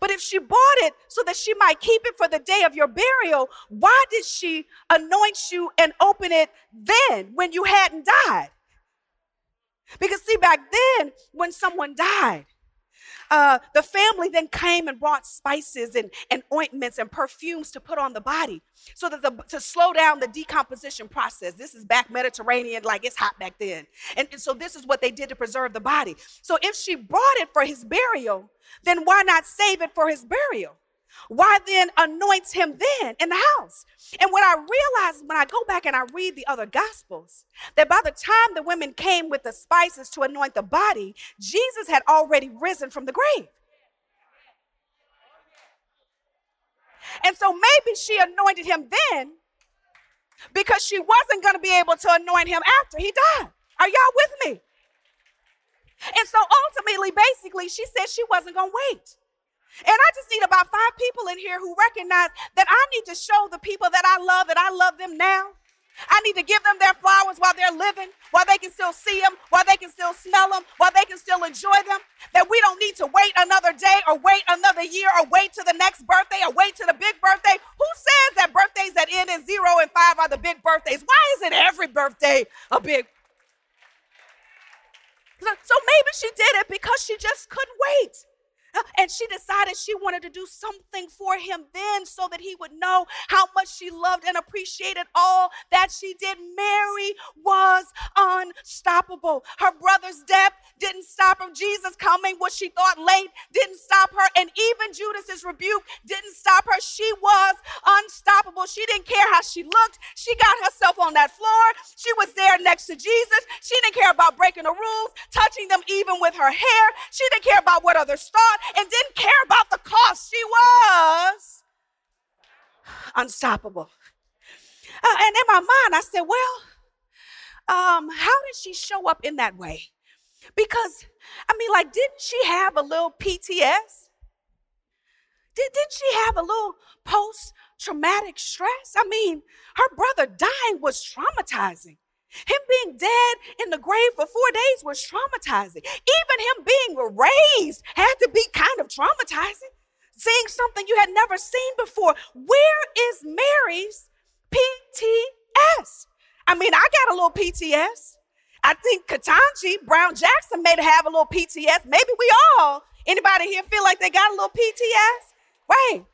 But 0.00 0.10
if 0.10 0.20
she 0.20 0.38
bought 0.38 0.78
it 0.78 0.94
so 1.08 1.22
that 1.26 1.36
she 1.36 1.54
might 1.54 1.80
keep 1.80 2.02
it 2.04 2.16
for 2.16 2.28
the 2.28 2.38
day 2.38 2.62
of 2.64 2.74
your 2.74 2.88
burial, 2.88 3.48
why 3.68 4.04
did 4.10 4.24
she 4.24 4.66
anoint 4.90 5.38
you 5.52 5.70
and 5.78 5.92
open 6.00 6.32
it 6.32 6.50
then 6.72 7.32
when 7.34 7.52
you 7.52 7.64
hadn't 7.64 8.06
died? 8.06 8.50
Because, 10.00 10.22
see, 10.22 10.36
back 10.36 10.60
then, 10.72 11.12
when 11.32 11.52
someone 11.52 11.94
died, 11.94 12.46
uh, 13.30 13.58
the 13.74 13.82
family 13.82 14.28
then 14.28 14.48
came 14.48 14.88
and 14.88 14.98
brought 14.98 15.26
spices 15.26 15.94
and, 15.94 16.10
and 16.30 16.42
ointments 16.52 16.98
and 16.98 17.10
perfumes 17.10 17.70
to 17.72 17.80
put 17.80 17.98
on 17.98 18.12
the 18.12 18.20
body 18.20 18.62
so 18.94 19.08
that 19.08 19.22
the, 19.22 19.30
to 19.48 19.60
slow 19.60 19.92
down 19.92 20.20
the 20.20 20.28
decomposition 20.28 21.08
process. 21.08 21.54
This 21.54 21.74
is 21.74 21.84
back 21.84 22.10
Mediterranean, 22.10 22.82
like 22.84 23.04
it's 23.04 23.16
hot 23.16 23.38
back 23.38 23.58
then. 23.58 23.86
And, 24.16 24.28
and 24.32 24.40
so 24.40 24.54
this 24.54 24.76
is 24.76 24.86
what 24.86 25.00
they 25.00 25.10
did 25.10 25.28
to 25.30 25.36
preserve 25.36 25.72
the 25.72 25.80
body. 25.80 26.16
So 26.42 26.58
if 26.62 26.76
she 26.76 26.94
brought 26.94 27.36
it 27.36 27.48
for 27.52 27.64
his 27.64 27.84
burial, 27.84 28.50
then 28.84 29.04
why 29.04 29.22
not 29.22 29.46
save 29.46 29.82
it 29.82 29.94
for 29.94 30.08
his 30.08 30.24
burial? 30.24 30.76
Why 31.28 31.58
then 31.66 31.88
anoints 31.96 32.52
him 32.52 32.78
then 32.78 33.14
in 33.20 33.28
the 33.28 33.42
house? 33.56 33.84
And 34.20 34.30
what 34.30 34.44
I 34.44 34.54
realized 34.54 35.24
when 35.26 35.36
I 35.36 35.44
go 35.44 35.58
back 35.66 35.86
and 35.86 35.96
I 35.96 36.02
read 36.12 36.36
the 36.36 36.46
other 36.46 36.66
gospels, 36.66 37.44
that 37.74 37.88
by 37.88 38.00
the 38.04 38.10
time 38.10 38.54
the 38.54 38.62
women 38.62 38.92
came 38.92 39.28
with 39.28 39.42
the 39.42 39.52
spices 39.52 40.08
to 40.10 40.22
anoint 40.22 40.54
the 40.54 40.62
body, 40.62 41.14
Jesus 41.40 41.88
had 41.88 42.02
already 42.08 42.50
risen 42.60 42.90
from 42.90 43.06
the 43.06 43.12
grave. 43.12 43.48
And 47.24 47.36
so 47.36 47.52
maybe 47.52 47.96
she 47.96 48.18
anointed 48.18 48.66
him 48.66 48.88
then 49.10 49.32
because 50.52 50.84
she 50.84 50.98
wasn't 50.98 51.42
going 51.42 51.54
to 51.54 51.60
be 51.60 51.74
able 51.76 51.96
to 51.96 52.08
anoint 52.12 52.48
him 52.48 52.62
after 52.82 52.98
he 52.98 53.12
died. 53.12 53.50
Are 53.78 53.88
y'all 53.88 54.14
with 54.14 54.30
me? 54.44 54.60
And 56.06 56.28
so 56.28 56.38
ultimately, 56.38 57.10
basically, 57.10 57.68
she 57.68 57.84
said 57.86 58.08
she 58.08 58.22
wasn't 58.30 58.56
going 58.56 58.70
to 58.70 58.76
wait. 58.92 59.16
And 59.84 59.96
I 59.96 60.08
just 60.14 60.28
need 60.30 60.42
about 60.42 60.70
five 60.72 60.92
people 60.96 61.28
in 61.28 61.38
here 61.38 61.58
who 61.58 61.74
recognize 61.76 62.30
that 62.56 62.66
I 62.68 62.82
need 62.94 63.04
to 63.12 63.14
show 63.14 63.48
the 63.50 63.58
people 63.58 63.88
that 63.90 64.04
I 64.04 64.22
love 64.22 64.48
that 64.48 64.58
I 64.58 64.70
love 64.70 64.96
them 64.98 65.16
now. 65.16 65.56
I 66.10 66.20
need 66.20 66.36
to 66.36 66.42
give 66.42 66.62
them 66.62 66.76
their 66.78 66.92
flowers 66.92 67.38
while 67.38 67.56
they're 67.56 67.72
living, 67.72 68.12
while 68.30 68.44
they 68.44 68.58
can 68.58 68.70
still 68.70 68.92
see 68.92 69.20
them, 69.20 69.32
while 69.48 69.64
they 69.66 69.76
can 69.76 69.90
still 69.90 70.12
smell 70.12 70.50
them, 70.50 70.62
while 70.76 70.92
they 70.92 71.04
can 71.08 71.16
still 71.16 71.42
enjoy 71.42 71.76
them. 71.88 72.00
That 72.34 72.50
we 72.50 72.60
don't 72.60 72.78
need 72.78 72.96
to 72.96 73.06
wait 73.08 73.32
another 73.36 73.72
day 73.72 74.04
or 74.06 74.18
wait 74.18 74.44
another 74.48 74.84
year 74.84 75.08
or 75.16 75.26
wait 75.32 75.52
to 75.54 75.64
the 75.64 75.72
next 75.72 76.06
birthday 76.06 76.44
or 76.44 76.52
wait 76.52 76.76
to 76.76 76.84
the 76.86 76.92
big 76.92 77.16
birthday. 77.20 77.56
Who 77.56 77.88
says 77.96 78.30
that 78.36 78.52
birthdays 78.52 78.92
that 78.92 79.08
end 79.12 79.30
in 79.30 79.46
zero 79.46 79.80
and 79.80 79.90
five 79.90 80.18
are 80.18 80.28
the 80.28 80.38
big 80.38 80.62
birthdays? 80.62 81.00
Why 81.00 81.22
isn't 81.38 81.52
every 81.52 81.88
birthday 81.88 82.44
a 82.70 82.80
big? 82.80 83.06
So 85.40 85.74
maybe 85.80 86.10
she 86.14 86.28
did 86.36 86.60
it 86.60 86.68
because 86.68 87.04
she 87.04 87.16
just 87.16 87.48
couldn't 87.48 87.76
wait. 88.00 88.24
And 88.98 89.10
she 89.10 89.26
decided 89.26 89.76
she 89.76 89.94
wanted 89.94 90.22
to 90.22 90.30
do 90.30 90.46
something 90.48 91.08
for 91.08 91.38
him 91.38 91.64
then 91.74 92.06
so 92.06 92.28
that 92.30 92.40
he 92.40 92.56
would 92.60 92.72
know 92.72 93.06
how 93.28 93.44
much 93.54 93.74
she 93.74 93.90
loved 93.90 94.24
and 94.26 94.36
appreciated 94.36 95.04
all 95.14 95.50
that 95.70 95.88
she 95.92 96.14
did. 96.18 96.38
Mary 96.56 97.14
was 97.44 97.86
unstoppable. 98.16 99.44
Her 99.58 99.72
brother's 99.80 100.22
death 100.26 100.52
didn't 100.78 101.04
stop 101.04 101.40
her. 101.40 101.52
Jesus 101.54 101.96
coming, 101.96 102.36
what 102.38 102.52
she 102.52 102.68
thought 102.70 102.98
late, 102.98 103.30
didn't 103.52 103.78
stop 103.78 104.10
her. 104.12 104.28
And 104.36 104.50
even 104.56 104.94
Judas's 104.94 105.44
rebuke 105.44 105.82
didn't 106.06 106.34
stop 106.34 106.64
her. 106.66 106.80
She 106.80 107.08
was 107.22 107.54
unstoppable. 107.86 108.66
She 108.66 108.84
didn't 108.86 109.06
care 109.06 109.32
how 109.32 109.42
she 109.42 109.62
looked. 109.62 109.98
She 110.16 110.34
got 110.36 110.56
herself 110.64 110.98
on 110.98 111.14
that 111.14 111.30
floor. 111.32 111.66
She 111.96 112.12
was 112.14 112.32
there 112.34 112.58
next 112.60 112.86
to 112.86 112.96
Jesus. 112.96 113.42
She 113.62 113.74
didn't 113.82 113.94
care 113.96 114.10
about 114.10 114.36
breaking 114.36 114.64
the 114.64 114.72
rules, 114.72 115.10
touching 115.32 115.68
them 115.68 115.80
even 115.88 116.16
with 116.20 116.34
her 116.34 116.50
hair. 116.50 116.84
She 117.10 117.24
didn't 117.30 117.44
care 117.44 117.60
about 117.60 117.84
what 117.84 117.96
others 117.96 118.30
thought 118.32 118.58
and 118.76 118.90
didn't 118.90 119.14
care 119.14 119.42
about 119.44 119.70
the 119.70 119.78
cost. 119.78 120.32
She 120.32 120.42
was 120.44 121.62
unstoppable. 123.14 123.90
Uh, 125.02 125.16
and 125.20 125.36
in 125.36 125.42
my 125.46 125.60
mind, 125.60 125.94
I 125.94 126.00
said, 126.02 126.22
well, 126.22 126.62
um, 127.68 128.08
how 128.10 128.42
did 128.46 128.56
she 128.60 128.72
show 128.72 129.08
up 129.08 129.20
in 129.22 129.36
that 129.36 129.56
way? 129.56 129.82
Because, 130.54 131.06
I 131.48 131.54
mean, 131.58 131.70
like, 131.72 131.92
didn't 131.92 132.20
she 132.20 132.38
have 132.46 132.76
a 132.76 132.82
little 132.82 133.10
PTS? 133.10 134.08
Did, 135.54 135.70
didn't 135.72 135.92
she 135.92 136.16
have 136.26 136.36
a 136.36 136.42
little 136.42 136.74
post 137.04 137.52
traumatic 137.80 138.38
stress? 138.38 138.94
I 138.96 139.06
mean, 139.08 139.42
her 139.76 139.96
brother 139.96 140.30
dying 140.30 140.80
was 140.80 141.02
traumatizing. 141.02 141.96
Him 142.46 142.58
being 142.68 142.96
dead 142.98 143.34
in 143.62 143.70
the 143.70 143.78
grave 143.78 144.12
for 144.14 144.26
four 144.26 144.50
days 144.52 144.84
was 144.84 145.04
traumatizing. 145.04 145.84
Even 145.84 146.36
him 146.38 146.64
being 146.66 146.96
raised 147.16 147.82
had 147.94 148.14
to 148.20 148.28
be 148.32 148.44
kind 148.52 148.80
of 148.80 148.88
traumatizing. 148.88 149.72
Seeing 150.16 150.48
something 150.48 150.86
you 150.88 150.96
had 150.98 151.10
never 151.12 151.36
seen 151.36 151.72
before. 151.78 152.14
Where 152.34 152.82
is 153.10 153.22
Mary's 153.22 154.08
PTS? 154.50 156.06
I 156.46 156.54
mean, 156.54 156.72
I 156.74 156.86
got 156.92 157.12
a 157.12 157.14
little 157.14 157.30
PTS. 157.30 158.16
I 158.62 158.74
think 158.74 159.06
Ketanji 159.06 159.86
Brown 159.86 160.14
Jackson 160.14 160.62
may 160.62 160.74
have 160.82 161.06
a 161.06 161.10
little 161.10 161.26
PTS. 161.26 161.86
Maybe 161.86 162.10
we 162.18 162.32
all. 162.58 162.82
Anybody 163.06 163.46
here 163.48 163.62
feel 163.62 163.82
like 163.84 164.00
they 164.00 164.10
got 164.10 164.30
a 164.30 164.34
little 164.34 164.48
PTS? 164.48 165.32
Right. 165.70 166.04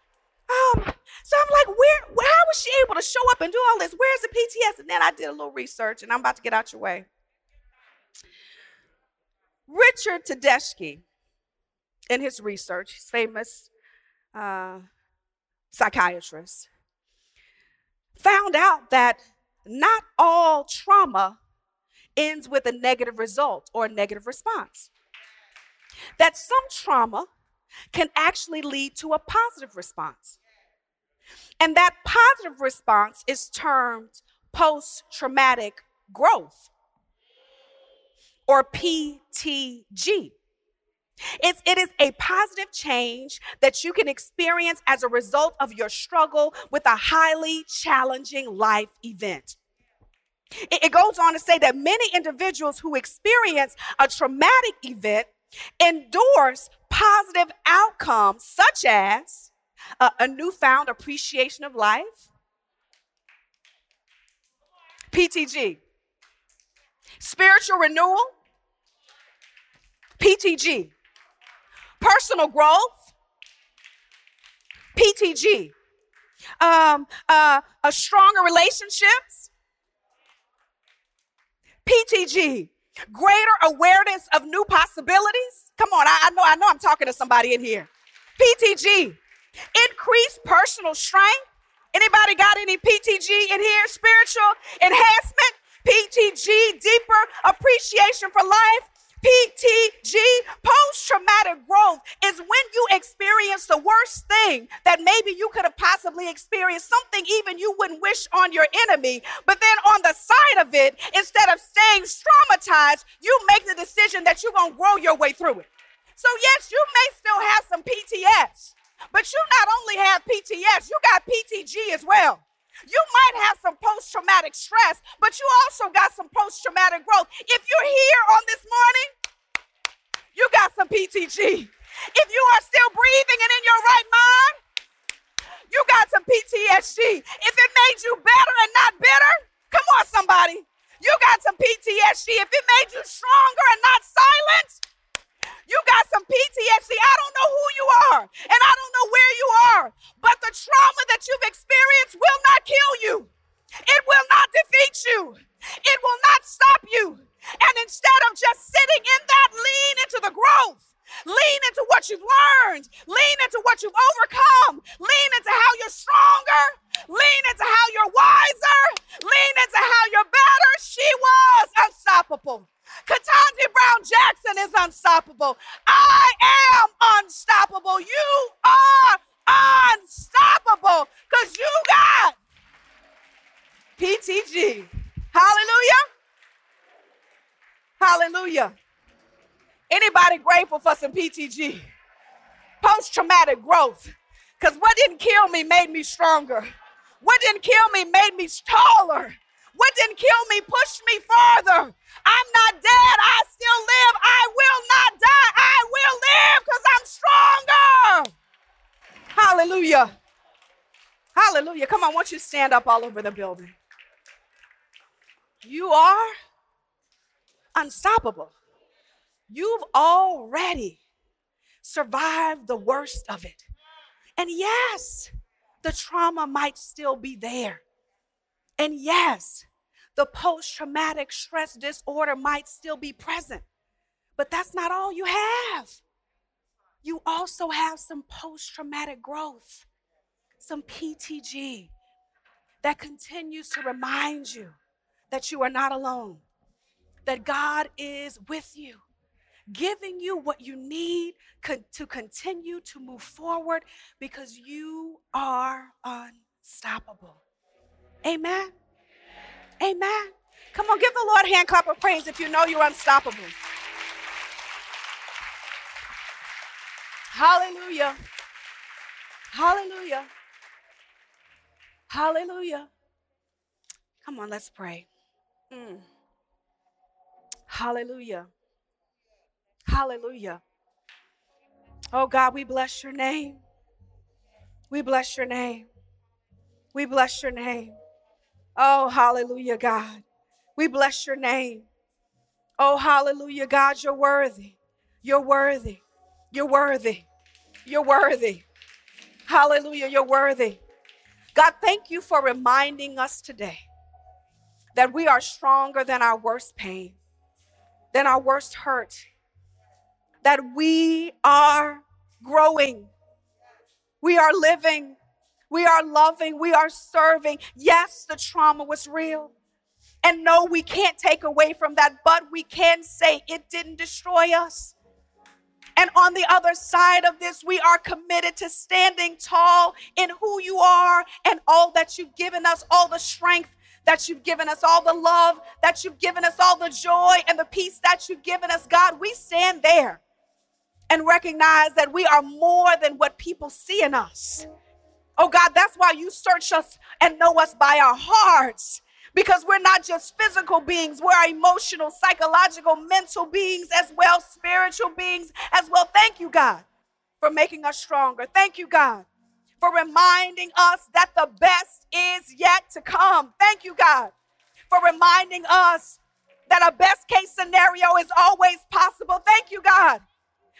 Um, 0.52 0.84
so 1.24 1.36
I'm 1.40 1.52
like, 1.52 1.78
where, 1.78 2.00
how 2.08 2.42
was 2.48 2.62
she 2.62 2.70
able 2.84 2.94
to 2.94 3.02
show 3.02 3.20
up 3.30 3.40
and 3.40 3.52
do 3.52 3.58
all 3.70 3.78
this? 3.78 3.94
Where's 3.96 4.20
the 4.20 4.28
PTS? 4.28 4.80
And 4.80 4.90
then 4.90 5.02
I 5.02 5.12
did 5.12 5.28
a 5.28 5.32
little 5.32 5.52
research 5.52 6.02
and 6.02 6.12
I'm 6.12 6.20
about 6.20 6.36
to 6.36 6.42
get 6.42 6.52
out 6.52 6.72
your 6.72 6.82
way. 6.82 7.06
Richard 9.66 10.26
Tedeschi, 10.26 11.00
in 12.10 12.20
his 12.20 12.40
research, 12.40 12.92
he's 12.92 13.08
famous 13.08 13.70
uh, 14.34 14.80
psychiatrist, 15.70 16.68
found 18.18 18.54
out 18.54 18.90
that 18.90 19.18
not 19.66 20.04
all 20.18 20.64
trauma 20.64 21.38
ends 22.16 22.48
with 22.48 22.66
a 22.66 22.72
negative 22.72 23.18
result 23.18 23.70
or 23.72 23.86
a 23.86 23.88
negative 23.88 24.26
response. 24.26 24.90
That 26.18 26.36
some 26.36 26.64
trauma 26.70 27.26
can 27.92 28.08
actually 28.14 28.62
lead 28.62 28.96
to 28.96 29.12
a 29.12 29.18
positive 29.18 29.76
response. 29.76 30.38
And 31.62 31.76
that 31.76 31.94
positive 32.04 32.60
response 32.60 33.22
is 33.28 33.48
termed 33.48 34.20
post 34.52 35.04
traumatic 35.12 35.74
growth 36.12 36.70
or 38.48 38.64
PTG. 38.64 40.32
It's, 41.40 41.62
it 41.64 41.78
is 41.78 41.90
a 42.00 42.10
positive 42.18 42.72
change 42.72 43.40
that 43.60 43.84
you 43.84 43.92
can 43.92 44.08
experience 44.08 44.82
as 44.88 45.04
a 45.04 45.08
result 45.08 45.54
of 45.60 45.72
your 45.72 45.88
struggle 45.88 46.52
with 46.72 46.84
a 46.84 46.96
highly 46.96 47.62
challenging 47.68 48.56
life 48.56 48.88
event. 49.04 49.54
It, 50.62 50.86
it 50.86 50.90
goes 50.90 51.16
on 51.16 51.32
to 51.32 51.38
say 51.38 51.58
that 51.58 51.76
many 51.76 52.06
individuals 52.12 52.80
who 52.80 52.96
experience 52.96 53.76
a 54.00 54.08
traumatic 54.08 54.74
event 54.82 55.28
endorse 55.80 56.70
positive 56.90 57.54
outcomes 57.64 58.42
such 58.42 58.84
as 58.84 59.51
a, 60.00 60.10
a 60.20 60.28
newfound 60.28 60.88
appreciation 60.88 61.64
of 61.64 61.74
life. 61.74 62.28
PTG. 65.12 65.78
Spiritual 67.18 67.78
renewal. 67.78 68.18
PTG. 70.18 70.90
Personal 72.00 72.48
growth. 72.48 73.12
PTG. 74.96 75.70
Um, 76.60 77.06
uh, 77.28 77.60
a 77.84 77.92
stronger 77.92 78.40
relationships. 78.44 79.50
PTG. 81.86 82.68
Greater 83.10 83.56
awareness 83.62 84.28
of 84.34 84.44
new 84.44 84.64
possibilities. 84.68 85.70
Come 85.78 85.90
on, 85.92 86.06
I, 86.06 86.18
I 86.24 86.30
know, 86.30 86.42
I 86.44 86.56
know 86.56 86.66
I'm 86.68 86.78
talking 86.78 87.06
to 87.06 87.12
somebody 87.12 87.54
in 87.54 87.64
here. 87.64 87.88
PTG. 88.40 89.16
Increase 89.88 90.38
personal 90.44 90.94
strength. 90.94 91.48
Anybody 91.94 92.34
got 92.34 92.56
any 92.56 92.76
PTG 92.78 93.28
in 93.52 93.60
here? 93.60 93.86
Spiritual 93.86 94.52
enhancement, 94.80 95.54
PTG, 95.86 96.80
deeper 96.80 97.22
appreciation 97.44 98.30
for 98.30 98.42
life. 98.46 98.88
PTG, 99.22 100.16
post 100.64 101.06
traumatic 101.06 101.64
growth, 101.68 102.00
is 102.24 102.38
when 102.38 102.64
you 102.74 102.86
experience 102.90 103.66
the 103.66 103.78
worst 103.78 104.26
thing 104.26 104.66
that 104.84 104.98
maybe 104.98 105.36
you 105.38 105.48
could 105.52 105.64
have 105.64 105.76
possibly 105.76 106.28
experienced, 106.28 106.88
something 106.88 107.24
even 107.38 107.56
you 107.56 107.72
wouldn't 107.78 108.02
wish 108.02 108.26
on 108.34 108.52
your 108.52 108.66
enemy. 108.88 109.22
But 109.46 109.60
then 109.60 109.78
on 109.94 110.00
the 110.02 110.12
side 110.12 110.66
of 110.66 110.74
it, 110.74 110.98
instead 111.14 111.48
of 111.52 111.60
staying 111.60 112.02
traumatized, 112.02 113.04
you 113.20 113.38
make 113.46 113.64
the 113.64 113.76
decision 113.76 114.24
that 114.24 114.42
you're 114.42 114.50
going 114.50 114.72
to 114.72 114.76
grow 114.76 114.96
your 114.96 115.16
way 115.16 115.30
through 115.30 115.60
it. 115.60 115.66
So, 116.16 116.28
yes, 116.42 116.72
you 116.72 116.84
may 116.92 117.16
still 117.16 117.40
have 117.40 117.64
some 117.68 117.82
PTS. 117.82 118.74
But 119.10 119.26
you 119.32 119.40
not 119.58 119.68
only 119.80 119.96
have 119.98 120.22
PTS, 120.24 120.90
you 120.90 120.98
got 121.02 121.26
PTG 121.26 121.94
as 121.94 122.04
well. 122.04 122.40
You 122.86 123.02
might 123.12 123.44
have 123.44 123.58
some 123.60 123.76
post 123.82 124.12
traumatic 124.12 124.54
stress, 124.54 125.02
but 125.20 125.38
you 125.38 125.46
also 125.64 125.92
got 125.92 126.12
some 126.12 126.28
post 126.34 126.62
traumatic 126.62 127.04
growth. 127.06 127.28
If 127.40 127.62
you're 127.66 127.88
here 127.88 128.22
on 128.32 128.42
this 128.46 128.62
morning, 128.64 129.08
you 130.34 130.48
got 130.52 130.74
some 130.74 130.88
PTG. 130.88 131.68
If 131.68 132.26
you 132.32 132.42
are 132.54 132.62
still 132.64 132.90
breathing 132.90 133.40
and 133.42 133.52
in 133.52 133.62
your 133.68 133.80
right 133.84 134.08
mind, 134.08 134.56
you 135.70 135.80
got 135.88 136.08
some 136.10 136.24
PTSD. 136.24 137.20
If 137.20 137.54
it 137.56 137.70
made 137.72 137.98
you 138.04 138.16
better 138.16 138.54
and 138.64 138.72
not 138.76 138.92
bitter, 139.00 139.34
come 139.70 139.86
on, 139.98 140.06
somebody. 140.06 140.64
You 141.00 141.12
got 141.20 141.42
some 141.42 141.56
PTSD. 141.56 142.28
If 142.40 142.48
it 142.52 142.64
made 142.78 142.90
you 142.94 143.02
stronger 143.04 143.66
and 143.72 143.80
not 143.82 144.00
silent, 144.04 144.70
you 145.68 145.78
got 145.86 146.04
some 146.10 146.24
PTSD. 146.24 146.92
I 146.96 147.14
don't 147.18 147.36
know 147.36 147.50
who 147.52 147.66
you 147.78 147.86
are 148.12 148.22
and 148.24 148.60
I 148.62 148.72
don't 148.74 148.94
know 148.96 149.08
where 149.10 149.32
you 149.38 149.48
are, 149.74 149.86
but 150.20 150.36
the 150.40 150.52
trauma 150.54 151.02
that 151.10 151.26
you've 151.28 151.46
experienced 151.48 152.16
will 152.16 152.40
not 152.48 152.64
kill 152.64 152.92
you. 153.02 153.16
It 153.80 154.02
will 154.06 154.26
not 154.28 154.48
defeat 154.52 154.96
you. 155.08 155.20
It 155.62 155.98
will 156.02 156.20
not 156.28 156.44
stop 156.44 156.82
you. 156.92 157.18
And 157.60 157.74
instead 157.82 158.20
of 158.30 158.38
just 158.38 158.68
sitting 158.68 159.02
in 159.02 159.22
that, 159.28 159.48
lean 159.54 159.96
into 160.04 160.20
the 160.22 160.34
growth. 160.34 160.92
Lean 161.26 161.60
into 161.68 161.84
what 161.88 162.08
you've 162.08 162.24
learned. 162.24 162.88
Lean 163.06 163.38
into 163.44 163.60
what 163.64 163.82
you've 163.82 163.96
overcome. 163.96 164.80
Lean 165.00 165.30
into 165.36 165.50
how 165.52 165.70
you're 165.80 165.92
stronger. 165.92 166.64
Lean 167.08 167.42
into 167.50 167.64
how 167.64 167.86
you're 167.92 168.12
wiser. 168.12 168.82
Lean 169.20 169.54
into 169.66 169.80
how 169.80 170.02
you're 170.12 170.30
better. 170.30 170.72
She 170.80 171.08
was 171.20 171.68
unstoppable. 171.84 172.68
Ketanji 173.06 173.66
Brown 173.72 174.04
Jackson 174.04 174.54
is 174.58 174.70
unstoppable. 174.76 175.56
I 175.86 176.32
am 176.80 176.88
unstoppable. 177.24 178.00
You 178.00 178.48
are 178.64 179.18
unstoppable 179.94 181.08
because 181.28 181.56
you 181.56 181.68
got 181.88 182.36
PTG. 183.98 184.86
Hallelujah. 185.32 186.02
Hallelujah. 188.00 188.72
Anybody 189.90 190.38
grateful 190.38 190.78
for 190.78 190.94
some 190.94 191.12
PTG? 191.12 191.78
Post 192.82 193.12
traumatic 193.14 193.62
growth. 193.62 194.12
Because 194.58 194.76
what 194.76 194.96
didn't 194.96 195.18
kill 195.18 195.48
me 195.48 195.62
made 195.62 195.90
me 195.90 196.02
stronger. 196.02 196.64
What 197.20 197.40
didn't 197.40 197.62
kill 197.62 197.88
me 197.92 198.04
made 198.04 198.34
me 198.36 198.48
taller. 198.66 199.34
What 199.76 199.92
didn't 199.96 200.18
kill 200.18 200.42
me 200.50 200.60
pushed 200.60 201.02
me 201.06 201.18
farther. 201.20 201.94
I'm 202.26 202.48
not 202.54 202.74
dead. 202.74 203.16
I 203.20 203.42
still 203.50 203.80
live. 203.80 204.14
I 204.22 204.48
will 204.54 204.80
not 204.88 205.12
die. 205.20 205.52
I 205.56 205.78
will 205.94 206.16
live 206.28 206.64
because 206.64 206.84
I'm 206.94 207.06
stronger. 208.26 208.36
Hallelujah. 209.28 210.18
Hallelujah. 211.34 211.86
Come 211.86 212.04
on, 212.04 212.14
won't 212.14 212.30
you 212.30 212.38
stand 212.38 212.72
up 212.72 212.86
all 212.86 213.04
over 213.04 213.22
the 213.22 213.30
building? 213.30 213.70
You 215.64 215.88
are 215.88 216.28
unstoppable. 217.74 218.52
You've 219.48 219.84
already 219.94 221.00
survived 221.82 222.66
the 222.66 222.76
worst 222.76 223.24
of 223.28 223.44
it. 223.44 223.64
And 224.36 224.50
yes, 224.50 225.30
the 225.82 225.92
trauma 225.92 226.46
might 226.46 226.78
still 226.78 227.16
be 227.16 227.36
there. 227.36 227.80
And 228.78 228.94
yes, 228.96 229.64
the 230.16 230.26
post 230.26 230.74
traumatic 230.74 231.32
stress 231.32 231.74
disorder 231.74 232.36
might 232.36 232.68
still 232.68 232.96
be 232.96 233.12
present. 233.12 233.62
But 234.36 234.50
that's 234.50 234.74
not 234.74 234.90
all 234.90 235.12
you 235.12 235.24
have. 235.24 235.90
You 237.02 237.20
also 237.26 237.70
have 237.70 237.98
some 237.98 238.22
post 238.28 238.74
traumatic 238.74 239.20
growth, 239.20 239.86
some 240.58 240.82
PTG 240.82 241.90
that 242.82 242.98
continues 242.98 243.68
to 243.70 243.82
remind 243.82 244.54
you 244.54 244.70
that 245.30 245.50
you 245.50 245.62
are 245.62 245.70
not 245.70 245.92
alone, 245.92 246.38
that 247.24 247.44
God 247.44 247.88
is 247.98 248.38
with 248.48 248.72
you, 248.74 248.96
giving 249.72 250.20
you 250.20 250.36
what 250.36 250.60
you 250.60 250.76
need 250.76 251.34
to 251.92 252.06
continue 252.06 252.80
to 252.80 253.00
move 253.00 253.22
forward 253.22 253.84
because 254.20 254.58
you 254.58 255.20
are 255.32 255.86
unstoppable. 256.04 257.42
Amen. 258.26 258.72
Amen. 259.82 260.22
Come 260.72 260.86
on, 260.86 260.98
give 260.98 261.12
the 261.12 261.24
Lord 261.26 261.44
a 261.44 261.48
hand 261.48 261.68
clap 261.68 261.88
of 261.88 262.00
praise 262.00 262.26
if 262.26 262.38
you 262.40 262.48
know 262.48 262.64
you're 262.64 262.82
unstoppable. 262.82 263.38
Hallelujah. 267.30 268.14
Hallelujah. 269.52 270.24
Hallelujah. 272.08 272.88
Come 274.24 274.38
on, 274.38 274.50
let's 274.50 274.70
pray. 274.70 275.06
Mm. 275.72 275.98
Hallelujah. 277.66 278.46
Hallelujah. 279.86 280.62
Oh 282.12 282.26
God, 282.26 282.54
we 282.54 282.64
bless 282.64 283.02
your 283.02 283.12
name. 283.12 283.56
We 284.90 285.02
bless 285.02 285.36
your 285.36 285.46
name. 285.46 285.86
We 286.94 287.06
bless 287.06 287.42
your 287.42 287.52
name. 287.52 287.94
Oh, 288.76 289.08
hallelujah, 289.08 289.76
God. 289.76 290.22
We 290.76 290.88
bless 290.88 291.26
your 291.26 291.36
name. 291.36 291.82
Oh, 292.78 292.96
hallelujah, 292.96 293.66
God, 293.66 294.02
you're 294.02 294.14
worthy. 294.14 294.74
You're 295.22 295.40
worthy. 295.40 296.00
You're 296.50 296.66
worthy. 296.66 297.24
You're 297.84 298.02
worthy. 298.02 298.62
Hallelujah, 299.46 300.08
you're 300.08 300.26
worthy. 300.26 300.78
God, 301.54 301.74
thank 301.82 302.10
you 302.10 302.20
for 302.20 302.42
reminding 302.42 303.18
us 303.18 303.42
today 303.42 303.78
that 304.96 305.12
we 305.12 305.26
are 305.26 305.40
stronger 305.40 306.04
than 306.04 306.22
our 306.22 306.38
worst 306.38 306.76
pain, 306.76 307.14
than 308.14 308.26
our 308.26 308.40
worst 308.40 308.74
hurt, 308.74 309.26
that 310.44 310.60
we 310.74 311.32
are 311.44 312.00
growing, 312.42 313.06
we 314.22 314.38
are 314.38 314.52
living, 314.52 315.16
we 315.72 315.86
are 315.86 316.04
loving, 316.04 316.58
we 316.60 316.72
are 316.72 316.90
serving. 316.90 317.58
Yes, 317.74 318.26
the 318.28 318.36
trauma 318.36 318.84
was 318.84 319.08
real. 319.08 319.52
And 320.22 320.44
no, 320.44 320.66
we 320.70 320.82
can't 320.82 321.18
take 321.18 321.42
away 321.42 321.72
from 321.76 321.94
that, 321.96 322.18
but 322.24 322.44
we 322.52 322.62
can 322.62 323.02
say 323.02 323.42
it 323.48 323.68
didn't 323.70 323.98
destroy 323.98 324.52
us. 324.54 324.94
And 325.96 326.10
on 326.14 326.34
the 326.34 326.46
other 326.48 326.74
side 326.74 327.24
of 327.24 327.40
this, 327.40 327.64
we 327.66 327.80
are 327.80 327.98
committed 327.98 328.56
to 328.58 328.70
standing 328.70 329.36
tall 329.36 329.94
in 330.16 330.30
who 330.40 330.62
you 330.62 330.78
are 330.78 331.24
and 331.44 331.60
all 331.66 331.90
that 331.92 332.18
you've 332.18 332.36
given 332.36 332.64
us, 332.64 332.84
all 332.90 333.08
the 333.08 333.18
strength 333.18 333.70
that 334.06 334.28
you've 334.28 334.42
given 334.42 334.68
us, 334.68 334.82
all 334.82 335.02
the 335.02 335.12
love 335.12 335.58
that 335.82 336.04
you've 336.04 336.18
given 336.18 336.44
us, 336.44 336.54
all 336.60 336.78
the 336.78 336.90
joy 336.90 337.36
and 337.48 337.58
the 337.58 337.64
peace 337.64 338.00
that 338.04 338.28
you've 338.28 338.42
given 338.42 338.70
us. 338.70 338.86
God, 338.86 339.20
we 339.20 339.32
stand 339.34 339.82
there 339.82 340.20
and 341.10 341.26
recognize 341.26 341.94
that 341.96 342.12
we 342.12 342.24
are 342.24 342.42
more 342.42 342.90
than 343.00 343.14
what 343.14 343.38
people 343.38 343.70
see 343.70 344.02
in 344.02 344.14
us. 344.14 344.66
Oh 345.42 345.48
God, 345.48 345.72
that's 345.74 345.96
why 345.96 346.12
you 346.12 346.30
search 346.30 346.72
us 346.72 346.98
and 347.20 347.36
know 347.36 347.54
us 347.54 347.74
by 347.74 348.00
our 348.00 348.14
hearts. 348.16 349.02
Because 349.34 349.64
we're 349.66 349.80
not 349.80 350.04
just 350.04 350.34
physical 350.38 350.80
beings, 350.80 351.20
we're 351.20 351.50
emotional, 351.50 352.10
psychological, 352.12 352.94
mental 352.96 353.46
beings 353.46 353.88
as 353.92 354.12
well, 354.16 354.40
spiritual 354.40 355.10
beings 355.16 355.52
as 355.72 355.90
well. 355.90 356.08
Thank 356.14 356.38
you, 356.38 356.48
God, 356.48 356.84
for 357.40 357.50
making 357.50 357.84
us 357.84 357.98
stronger. 357.98 358.46
Thank 358.54 358.78
you, 358.78 358.86
God, 358.86 359.24
for 359.80 359.90
reminding 359.92 360.70
us 360.76 361.08
that 361.14 361.30
the 361.34 361.48
best 361.58 362.06
is 362.14 362.54
yet 362.56 362.84
to 362.92 363.00
come. 363.00 363.54
Thank 363.58 363.84
you, 363.84 363.96
God, 363.96 364.30
for 364.88 364.98
reminding 365.04 365.64
us 365.68 366.20
that 366.70 366.88
a 366.88 366.96
best 366.96 367.26
case 367.26 367.50
scenario 367.58 368.16
is 368.20 368.28
always 368.38 368.78
possible. 368.90 369.42
Thank 369.46 369.72
you, 369.72 369.82
God, 369.82 370.20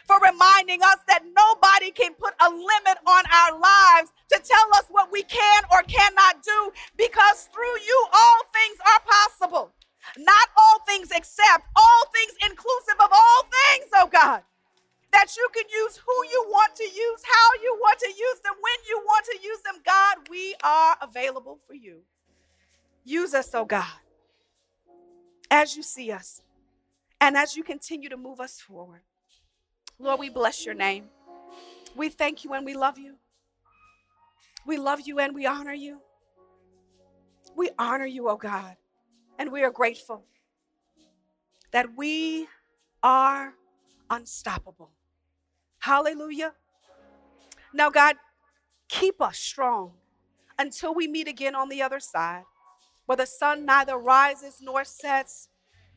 for 0.07 0.17
reminding 0.21 0.83
us 0.83 0.99
that 1.09 1.25
nobody 1.25 1.91
can 1.91 2.15
put 2.15 2.35
a 2.41 2.49
limit 2.49 2.99
on 3.07 3.25
our 3.33 3.59
lives 3.59 4.13
to 4.33 4.41
tell 4.43 4.69
us 4.75 4.85
what 4.91 5.11
we 5.13 5.23
can 5.23 5.63
or 5.73 5.83
cannot 5.83 6.43
do 6.43 6.73
because 6.97 7.49
through 7.53 7.79
you 7.87 8.07
all 8.13 8.41
things 8.53 8.79
are 8.87 9.03
possible. 9.07 9.73
Not 10.19 10.49
all 10.57 10.81
things 10.87 11.11
except 11.15 11.67
all 11.77 12.03
things 12.13 12.33
inclusive 12.43 12.99
of 13.01 13.11
all 13.13 13.43
things, 13.51 13.91
oh 13.95 14.09
God 14.11 14.43
that 15.13 15.37
you 15.37 15.47
can 15.55 15.65
use 15.69 15.99
who 15.99 16.13
you 16.31 16.45
want 16.49 16.75
to 16.75 16.85
use, 16.85 17.23
how 17.23 17.63
you 17.63 17.77
want 17.81 17.99
to 18.01 18.09
use 18.09 18.41
them, 18.43 18.55
when 18.61 18.89
you 18.89 18.99
want 19.05 19.27
to 19.27 19.39
use 19.43 19.61
them. 19.61 19.75
God, 19.85 20.29
we 20.31 20.55
are 20.65 20.97
available 21.01 21.59
for 21.67 21.75
you. 21.75 22.01
Use 23.05 23.35
us, 23.35 23.51
oh 23.55 23.65
God, 23.65 23.93
as 25.51 25.77
you 25.77 25.83
see 25.83 26.11
us 26.11 26.41
and 27.21 27.37
as 27.37 27.57
you 27.57 27.63
continue 27.63 28.09
to 28.09 28.17
move 28.17 28.41
us 28.41 28.61
forward. 28.61 29.03
Lord, 29.99 30.21
we 30.21 30.29
bless 30.29 30.65
your 30.67 30.75
name. 30.75 31.07
We 31.95 32.09
thank 32.09 32.45
you 32.45 32.53
and 32.55 32.65
we 32.65 32.75
love 32.75 32.99
you. 32.99 33.17
We 34.67 34.77
love 34.77 35.01
you 35.05 35.19
and 35.19 35.35
we 35.35 35.47
honor 35.47 35.75
you. 35.75 36.01
We 37.57 37.71
honor 37.79 38.07
you, 38.07 38.29
oh 38.29 38.37
God, 38.37 38.77
and 39.39 39.53
we 39.53 39.63
are 39.63 39.71
grateful 39.71 40.25
that 41.73 41.97
we 41.97 42.49
are 43.03 43.55
unstoppable. 44.09 44.91
Hallelujah. 45.81 46.55
Now, 47.75 47.91
God, 47.91 48.17
keep 48.89 49.21
us 49.21 49.39
strong 49.39 49.93
until 50.59 50.95
we 50.95 51.09
meet 51.09 51.29
again 51.29 51.55
on 51.55 51.69
the 51.69 51.83
other 51.83 52.01
side, 52.01 52.45
where 53.07 53.17
the 53.17 53.27
sun 53.27 53.65
neither 53.65 53.97
rises 53.97 54.59
nor 54.61 54.85
sets 54.85 55.49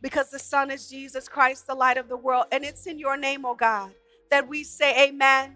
because 0.05 0.29
the 0.29 0.37
Son 0.37 0.69
is 0.69 0.87
Jesus 0.87 1.27
Christ, 1.27 1.65
the 1.65 1.73
light 1.73 1.97
of 1.97 2.09
the 2.09 2.15
world. 2.15 2.45
And 2.51 2.63
it's 2.63 2.85
in 2.85 2.99
your 2.99 3.17
name, 3.17 3.43
oh 3.43 3.55
God, 3.55 3.89
that 4.29 4.47
we 4.47 4.63
say 4.63 5.07
amen, 5.07 5.55